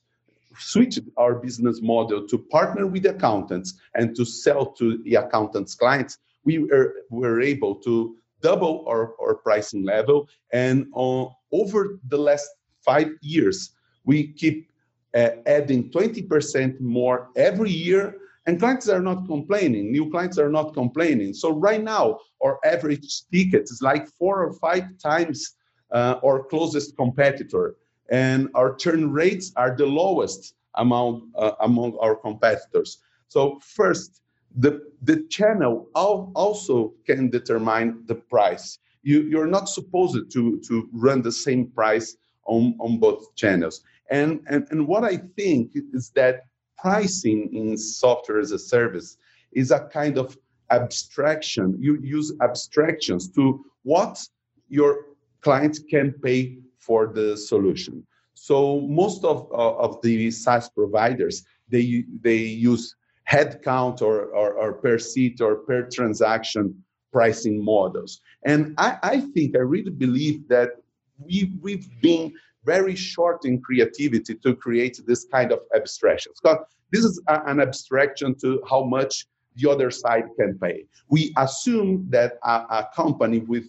switched 0.59 1.01
our 1.17 1.35
business 1.35 1.81
model 1.83 2.27
to 2.27 2.39
partner 2.39 2.87
with 2.87 3.07
accountants 3.07 3.75
and 3.95 4.15
to 4.17 4.25
sell 4.25 4.67
to 4.73 4.99
the 5.05 5.17
accountants 5.17 5.75
clients, 5.75 6.19
we 6.45 6.59
were, 6.59 6.95
were 7.11 7.41
able 7.41 7.75
to 7.77 8.17
double 8.43 8.85
our, 8.89 9.15
our 9.21 9.35
pricing 9.37 9.85
level. 9.85 10.29
And 10.53 10.87
over 10.95 11.99
the 12.09 12.19
last 12.19 12.49
five 12.85 13.11
years, 13.21 13.73
we 14.05 14.33
keep 14.33 14.71
uh, 15.15 15.31
adding 15.47 15.91
20% 15.91 16.81
more 16.81 17.29
every 17.37 17.71
year 17.71 18.17
and 18.47 18.61
clients 18.61 18.89
are 18.89 19.03
not 19.03 19.27
complaining. 19.27 19.91
New 19.91 20.09
clients 20.11 20.39
are 20.39 20.49
not 20.49 20.73
complaining. 20.73 21.35
So 21.35 21.51
right 21.51 21.83
now, 21.83 22.21
our 22.45 22.59
average 22.65 23.23
ticket 23.33 23.65
is 23.65 23.81
like 23.83 24.07
four 24.09 24.45
or 24.45 24.53
five 24.55 24.85
times 25.03 25.57
uh, 25.91 26.21
our 26.25 26.45
closest 26.45 26.97
competitor, 26.97 27.77
and 28.11 28.49
our 28.55 28.75
churn 28.75 29.11
rates 29.11 29.53
are 29.57 29.75
the 29.77 29.87
lowest 29.87 30.55
among 30.75 31.31
uh, 31.35 31.53
among 31.61 31.97
our 32.01 32.17
competitors. 32.17 32.99
So 33.29 33.59
first, 33.63 34.21
the 34.57 34.83
the 35.03 35.25
channel 35.29 35.89
also 35.95 36.95
can 37.07 37.31
determine 37.31 38.05
the 38.07 38.15
price. 38.15 38.79
You 39.03 39.23
you're 39.23 39.47
not 39.47 39.69
supposed 39.69 40.31
to 40.31 40.61
to 40.61 40.89
run 40.93 41.23
the 41.23 41.33
same 41.33 41.67
price 41.69 42.17
on 42.45 42.77
on 42.79 42.99
both 42.99 43.35
channels. 43.35 43.83
And, 44.11 44.41
and, 44.49 44.67
and 44.71 44.87
what 44.87 45.05
I 45.05 45.17
think 45.37 45.73
is 45.93 46.11
that 46.11 46.47
pricing 46.79 47.53
in 47.53 47.77
software 47.77 48.39
as 48.39 48.53
a 48.53 48.59
service 48.59 49.19
is 49.53 49.71
a 49.71 49.89
kind 49.93 50.19
of 50.19 50.37
abstraction. 50.71 51.77
You 51.79 51.99
use 52.03 52.33
abstractions 52.41 53.29
to 53.33 53.65
what 53.83 54.23
your 54.69 55.07
clients 55.41 55.79
can 55.79 56.13
pay 56.23 56.59
for 56.87 57.01
the 57.17 57.37
solution. 57.37 58.07
So 58.35 58.81
most 58.83 59.25
of, 59.25 59.49
uh, 59.53 59.77
of 59.85 60.01
the 60.03 60.31
SaaS 60.31 60.69
providers, 60.69 61.45
they, 61.69 62.05
they 62.21 62.37
use 62.37 62.95
headcount 63.29 64.03
or, 64.03 64.17
or, 64.41 64.55
or 64.55 64.73
per 64.75 64.99
seat 64.99 65.41
or 65.41 65.57
per 65.57 65.89
transaction 65.97 66.65
pricing 67.13 67.65
models. 67.65 68.21
And 68.45 68.75
I, 68.79 68.99
I 69.03 69.21
think, 69.33 69.57
I 69.57 69.61
really 69.75 69.91
believe 69.91 70.47
that 70.49 70.71
we, 71.19 71.53
we've 71.61 71.89
been 72.01 72.33
very 72.65 72.95
short 72.95 73.45
in 73.45 73.61
creativity 73.63 74.35
to 74.35 74.55
create 74.55 75.01
this 75.07 75.25
kind 75.33 75.51
of 75.53 75.61
abstractions. 75.75 76.37
Because 76.43 76.59
this 76.93 77.05
is 77.05 77.21
a, 77.29 77.41
an 77.47 77.61
abstraction 77.61 78.35
to 78.43 78.63
how 78.69 78.85
much 78.85 79.27
the 79.57 79.71
other 79.71 79.91
side 79.91 80.27
can 80.39 80.59
pay. 80.59 80.85
We 81.09 81.33
assume 81.39 82.07
that 82.11 82.39
a, 82.45 82.57
a 82.79 82.89
company 82.95 83.39
with 83.39 83.67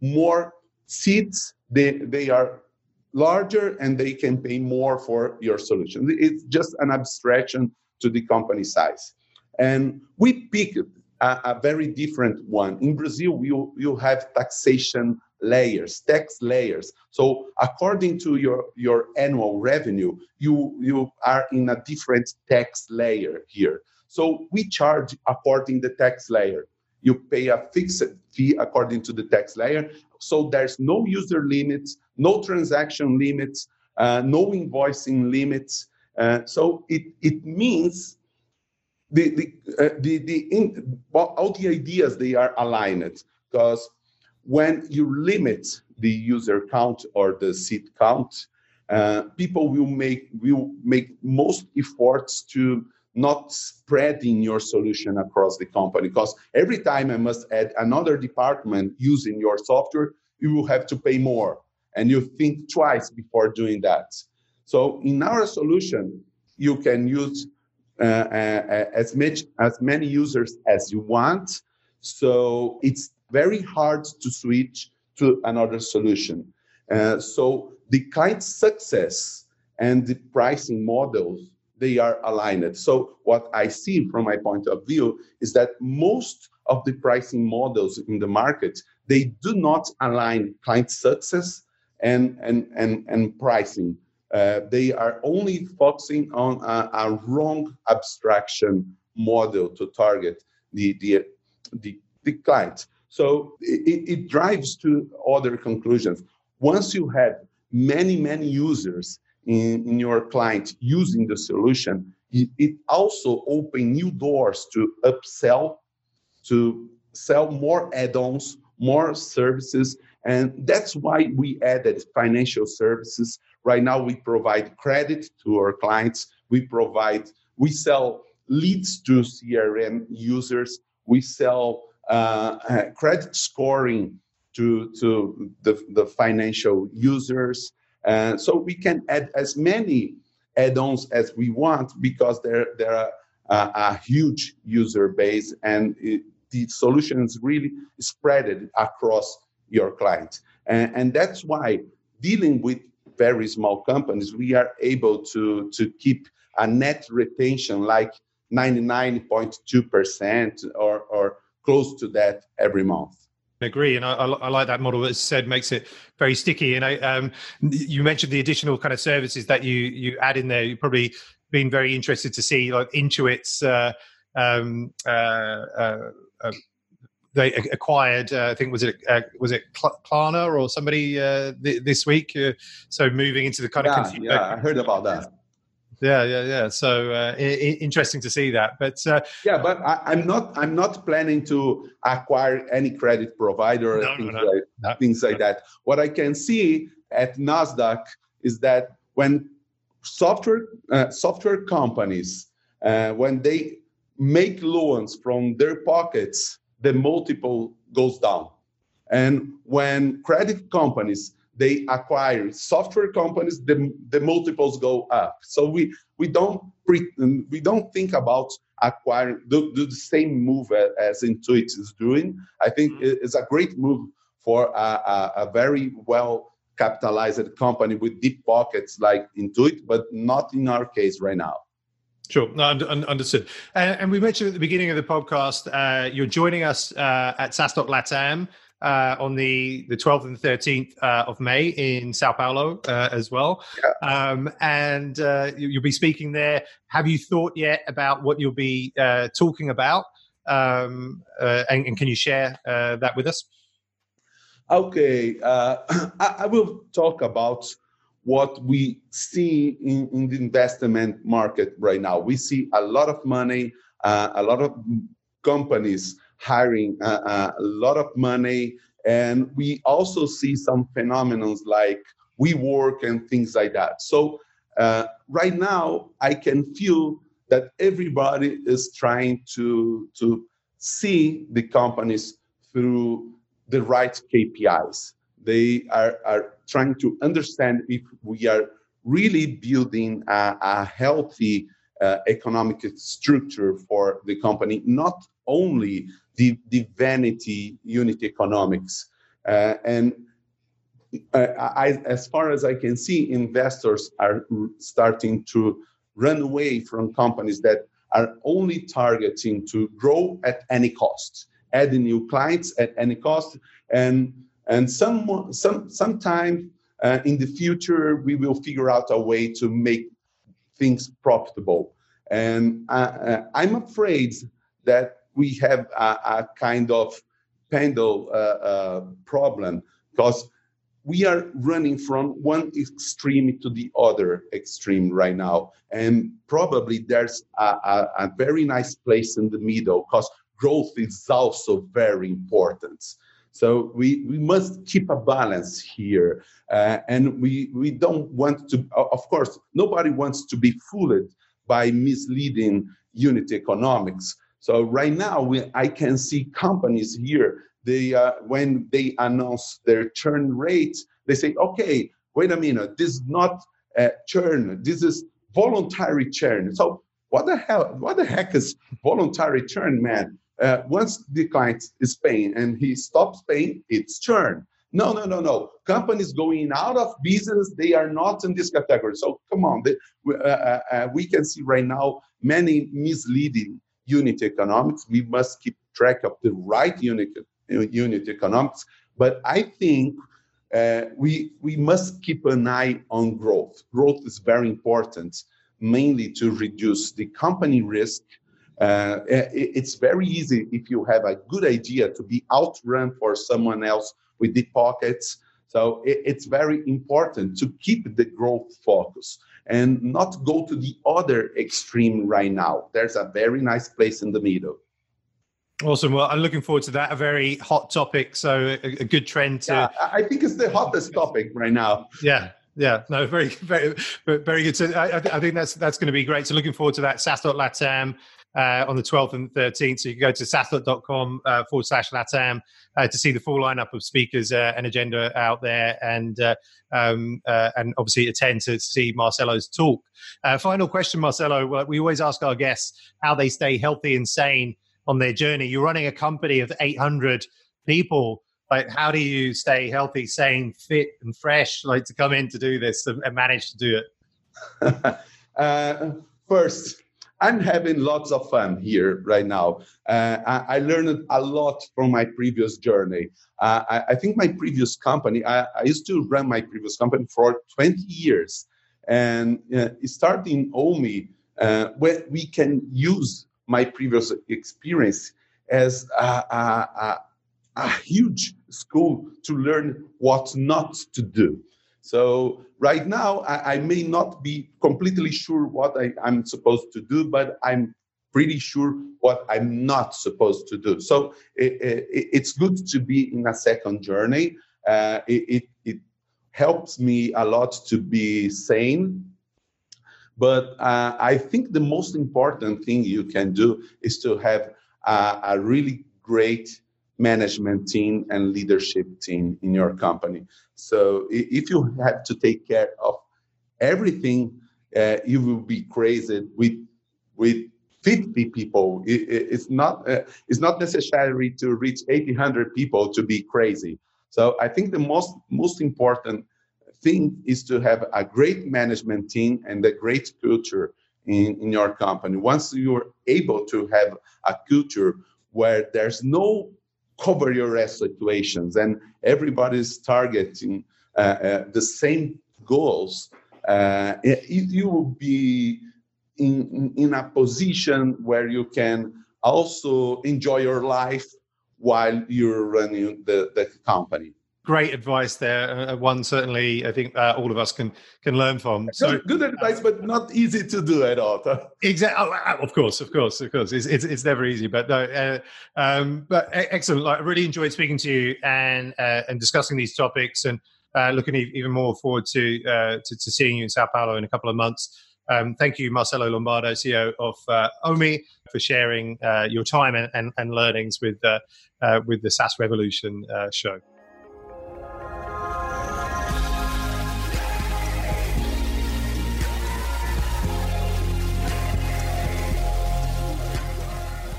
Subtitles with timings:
[0.00, 0.52] more
[0.86, 2.62] seats, they, they are
[3.12, 6.16] larger and they can pay more for your solution.
[6.18, 9.14] It's just an abstraction to the company size.
[9.58, 10.78] And we picked
[11.20, 12.78] a, a very different one.
[12.80, 16.92] In Brazil, you, you have taxation layers, tax layers.
[17.10, 23.42] So according to your, your annual revenue, you, you are in a different tax layer
[23.48, 23.82] here.
[24.08, 26.66] So we charge according the tax layer.
[27.02, 28.02] You pay a fixed
[28.32, 29.90] fee according to the tax layer.
[30.20, 35.88] So there's no user limits, no transaction limits, uh, no invoicing limits.
[36.16, 38.18] Uh, so it, it means
[39.10, 43.90] the the uh, the, the in, all the ideas they are aligned because
[44.44, 45.66] when you limit
[45.98, 48.46] the user count or the seat count,
[48.88, 55.66] uh, people will make will make most efforts to not spreading your solution across the
[55.66, 60.86] company because every time I must add another department using your software, you will have
[60.86, 61.60] to pay more
[61.96, 64.14] and you think twice before doing that.
[64.64, 66.22] So in our solution,
[66.56, 67.48] you can use
[68.00, 71.50] uh, uh, as much as many users as you want.
[72.00, 76.52] So it's very hard to switch to another solution.
[76.90, 79.46] Uh, so the client success
[79.78, 81.40] and the pricing models
[81.80, 82.76] they are aligned.
[82.76, 87.44] So what I see from my point of view is that most of the pricing
[87.44, 91.62] models in the market they do not align client success
[92.00, 93.96] and and and, and pricing
[94.32, 101.24] uh, they are only focusing on a, a, wrong abstraction model to target the, the,
[101.80, 102.86] the, the client.
[103.08, 106.22] So it, it drives to other conclusions.
[106.60, 107.40] Once you have
[107.72, 114.68] many, many users in, in your client using the solution, it also open new doors
[114.72, 115.78] to upsell,
[116.44, 124.02] to sell more add-ons, more services, and that's why we added financial services Right now,
[124.02, 126.28] we provide credit to our clients.
[126.48, 130.80] We provide, we sell leads to CRM users.
[131.04, 134.18] We sell uh, uh, credit scoring
[134.56, 137.72] to, to the, the financial users.
[138.04, 140.14] Uh, so we can add as many
[140.56, 143.10] add-ons as we want because there, there are
[143.50, 150.40] a, a huge user base and it, the solution is really spread across your clients.
[150.66, 151.80] And, and that's why
[152.20, 152.80] dealing with
[153.16, 156.26] very small companies, we are able to, to keep
[156.58, 158.12] a net retention like
[158.52, 163.28] 99.2% or, or close to that every month.
[163.62, 165.04] Agree, and I, I, like that model.
[165.04, 165.86] As said, makes it
[166.18, 166.76] very sticky.
[166.76, 170.48] And I, um, you mentioned the additional kind of services that you you add in
[170.48, 170.62] there.
[170.62, 171.12] You've probably
[171.50, 173.92] been very interested to see like Intuit's uh,
[174.34, 176.10] um, uh, uh,
[176.42, 176.52] uh
[177.34, 178.32] they acquired.
[178.32, 182.32] Uh, I think was it uh, was it Klarna or somebody uh, th- this week.
[182.34, 182.52] Uh,
[182.88, 185.32] so moving into the kind yeah, of consumer, yeah, I heard about that.
[186.00, 186.68] Yeah, yeah, yeah.
[186.68, 188.78] So uh, I- interesting to see that.
[188.78, 194.00] But uh, yeah, but I, am not I'm not planning to acquire any credit provider
[194.00, 195.62] no, things, no, no, like, things like that.
[195.84, 198.04] What I can see at Nasdaq
[198.42, 199.50] is that when
[200.02, 200.62] software
[201.10, 202.46] software companies
[202.80, 203.78] when they
[204.18, 208.48] make loans from their pockets the multiple goes down.
[209.10, 215.38] And when credit companies they acquire software companies, the, the multiples go up.
[215.42, 217.06] So we we don't pre,
[217.50, 218.50] we don't think about
[218.82, 222.38] acquiring do, do the same move as Intuit is doing.
[222.62, 223.24] I think mm-hmm.
[223.24, 228.98] it's a great move for a, a, a very well capitalized company with deep pockets
[228.98, 231.56] like Intuit, but not in our case right now.
[232.30, 233.48] Sure, no, understood.
[233.74, 237.34] And, and, we mentioned at the beginning of the podcast, uh, you're joining us uh,
[237.38, 238.46] at SaaStock Latam
[238.82, 243.30] uh, on the, the 12th and 13th uh, of May in Sao Paulo uh, as
[243.30, 243.64] well.
[243.82, 244.30] Yeah.
[244.30, 246.64] Um, and uh, you'll be speaking there.
[246.88, 248.92] Have you thought yet about what you'll be
[249.36, 250.04] talking about?
[250.46, 253.44] Um, and, and, can you share that with us?
[254.70, 255.78] Okay, I,
[256.20, 257.66] I, will talk about
[258.22, 262.18] what we see in, in the investment market right now.
[262.18, 263.72] We see a lot of money,
[264.04, 264.74] uh, a lot of
[265.42, 268.76] companies hiring uh, uh, a lot of money,
[269.06, 272.02] and we also see some phenomenons like
[272.40, 274.02] WeWork and things like that.
[274.02, 274.40] So
[274.76, 280.46] uh, right now, I can feel that everybody is trying to to
[280.78, 282.38] see the companies
[282.72, 283.34] through
[283.68, 285.12] the right KPIs.
[285.42, 288.70] They are, are trying to understand if we are
[289.04, 291.68] really building a, a healthy
[292.00, 299.10] uh, economic structure for the company, not only the, the vanity unit economics.
[299.46, 300.14] Uh, and
[301.34, 304.46] uh, I, as far as I can see, investors are
[304.78, 305.82] starting to
[306.14, 312.28] run away from companies that are only targeting to grow at any cost, adding new
[312.28, 313.58] clients at any cost,
[313.90, 314.32] and
[314.66, 316.70] and some some sometime
[317.02, 320.08] uh, in the future we will figure out a way to make
[320.78, 321.94] things profitable.
[322.30, 324.34] And uh, uh I'm afraid
[324.84, 327.20] that we have a, a kind of
[327.70, 330.48] pendulum uh, uh, problem because
[331.04, 335.72] we are running from one extreme to the other extreme right now.
[335.90, 341.26] And probably there's a, a, a very nice place in the middle because growth is
[341.30, 343.02] also very important.
[343.52, 346.44] So we, we must keep a balance here.
[346.70, 351.34] Uh, and we, we don't want to, of course, nobody wants to be fooled
[351.66, 354.36] by misleading unit economics.
[354.60, 360.10] So right now, we, I can see companies here they uh, when they announce their
[360.10, 360.96] churn rate,
[361.26, 363.62] they say, okay, wait a minute, this is not
[363.98, 366.74] uh, churn, this is voluntary churn.
[366.74, 367.96] So what the hell?
[367.98, 370.38] What the heck is voluntary churn, man?
[370.60, 374.66] Uh, once the client is paying and he stops paying, it's churn.
[374.92, 375.70] No, no, no, no.
[375.86, 379.14] Companies going out of business, they are not in this category.
[379.14, 379.94] So come on, they,
[380.28, 385.06] uh, uh, uh, we can see right now many misleading unit economics.
[385.08, 387.30] We must keep track of the right unit
[387.68, 388.84] unit economics.
[389.16, 390.16] But I think
[390.74, 393.82] uh, we we must keep an eye on growth.
[393.92, 395.44] Growth is very important,
[395.80, 398.22] mainly to reduce the company risk.
[398.80, 403.36] Uh, it, it's very easy if you have a good idea to be outrun for
[403.36, 405.38] someone else with deep pockets.
[405.68, 409.38] So it, it's very important to keep the growth focus
[409.70, 412.88] and not go to the other extreme right now.
[412.92, 414.78] There's a very nice place in the middle.
[415.82, 416.12] Awesome.
[416.12, 417.10] Well, I'm looking forward to that.
[417.10, 418.36] A very hot topic.
[418.36, 419.72] So a, a good trend to.
[419.72, 422.08] Yeah, I think it's the hottest topic right now.
[422.22, 422.50] Yeah.
[422.76, 423.94] Yeah, no, very, very,
[424.26, 424.76] very good.
[424.76, 426.46] So I, I think that's that's going to be great.
[426.46, 427.20] So looking forward to that.
[427.20, 428.16] SaaS.latam
[428.56, 430.00] uh, on the 12th and 13th.
[430.00, 432.60] So you can go to sas.com uh, forward slash LATAM
[432.96, 436.54] uh, to see the full lineup of speakers uh, and agenda out there and uh,
[436.92, 440.02] um, uh, and obviously attend to see Marcelo's talk.
[440.58, 441.84] final question, Marcelo.
[441.84, 444.74] We always ask our guests how they stay healthy and sane
[445.06, 445.66] on their journey.
[445.66, 447.46] You're running a company of 800
[447.86, 448.42] people.
[448.70, 451.84] Like, how do you stay healthy, sane, fit, and fresh?
[451.84, 454.00] Like to come in to do this and, manage to do
[454.82, 455.16] it.
[456.48, 457.02] first,
[457.40, 459.80] I'm having lots of fun here right now.
[460.06, 463.28] Uh, I, I, learned a lot from my previous journey.
[463.58, 467.26] Uh, I, I, think my previous company, I, I, used to run my previous company
[467.34, 468.66] for 20 years.
[469.08, 475.32] And uh, starting Omie, uh, where we can use my previous experience
[475.70, 477.18] as a, a, a,
[477.76, 481.58] a huge school to learn what not to do.
[482.00, 487.00] So right now, I, I, may not be completely sure what I, am supposed to
[487.02, 487.94] do, but I'm
[488.32, 491.00] pretty sure what I'm not supposed to do.
[491.00, 494.56] So it, it, it's good to be in a second journey.
[494.86, 495.98] Uh, it, it,
[496.52, 499.30] helps me a lot to be sane
[500.40, 504.72] but uh, I think the most important thing you can do is to have
[505.06, 506.80] a really great
[507.20, 510.46] management team and leadership team in your company.
[510.74, 513.16] So if you have to take care of
[513.80, 514.60] everything,
[514.96, 516.76] uh, you will be crazy with
[517.36, 517.66] with
[518.02, 519.02] 50 people.
[519.06, 523.98] It, it's not uh, it's not necessary to reach 800 people to be crazy.
[524.30, 526.44] So I think the most most important
[527.02, 530.94] thing is to have a great management team and a great culture
[531.26, 532.36] in, in your company.
[532.36, 535.16] Once you're able to have a culture
[535.52, 536.70] where there's no
[537.20, 540.84] cover your ass situations and everybody's targeting
[541.16, 543.30] uh, uh, the same goals,
[543.68, 545.80] uh, you will be
[546.38, 551.26] in, in a position where you can also enjoy your life
[551.78, 554.32] while you're running the, the company.
[554.70, 555.68] Great advice there.
[555.68, 557.90] Uh, one certainly, I think uh, all of us can
[558.22, 558.88] can learn from.
[558.92, 561.42] So good, good advice, but not easy to do at all.
[561.82, 562.24] exactly.
[562.24, 563.72] Oh, uh, of course, of course, of course.
[563.72, 565.02] It's it's, it's never easy, but no.
[565.02, 565.38] Uh,
[565.74, 567.02] um, but excellent.
[567.02, 570.60] Like, I really enjoyed speaking to you and uh, and discussing these topics, and
[570.94, 574.28] uh, looking even more forward to, to, to seeing you in Sao Paulo in a
[574.28, 575.04] couple of months.
[575.28, 578.20] Um, thank you, Marcelo Lombardo, CEO of uh, Omie,
[578.52, 581.38] for sharing uh, your time and, and, and learnings with, uh,
[581.82, 583.80] uh with the SaaS Revolution uh, show.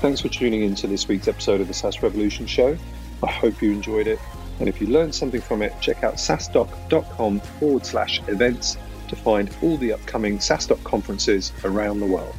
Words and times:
Thanks 0.02 0.20
for 0.20 0.28
tuning 0.28 0.64
in 0.64 0.74
to 0.74 0.88
this 0.88 1.06
week's 1.06 1.28
episode 1.28 1.60
of 1.60 1.68
the 1.68 1.74
SaaS 1.74 2.02
Revolution 2.02 2.44
show. 2.44 2.76
I 3.22 3.30
hope 3.30 3.62
you 3.62 3.70
enjoyed 3.70 4.08
it. 4.08 4.18
And 4.58 4.68
if 4.68 4.80
you 4.80 4.88
learned 4.88 5.14
something 5.14 5.40
from 5.40 5.62
it, 5.62 5.72
check 5.80 6.02
out 6.02 6.14
saastock.com 6.14 7.38
forward 7.38 7.86
slash 7.86 8.20
events 8.26 8.76
to 9.06 9.14
find 9.14 9.56
all 9.62 9.76
the 9.76 9.92
upcoming 9.92 10.38
SaaStock 10.38 10.82
conferences 10.82 11.52
around 11.62 12.00
the 12.00 12.06
world. 12.06 12.34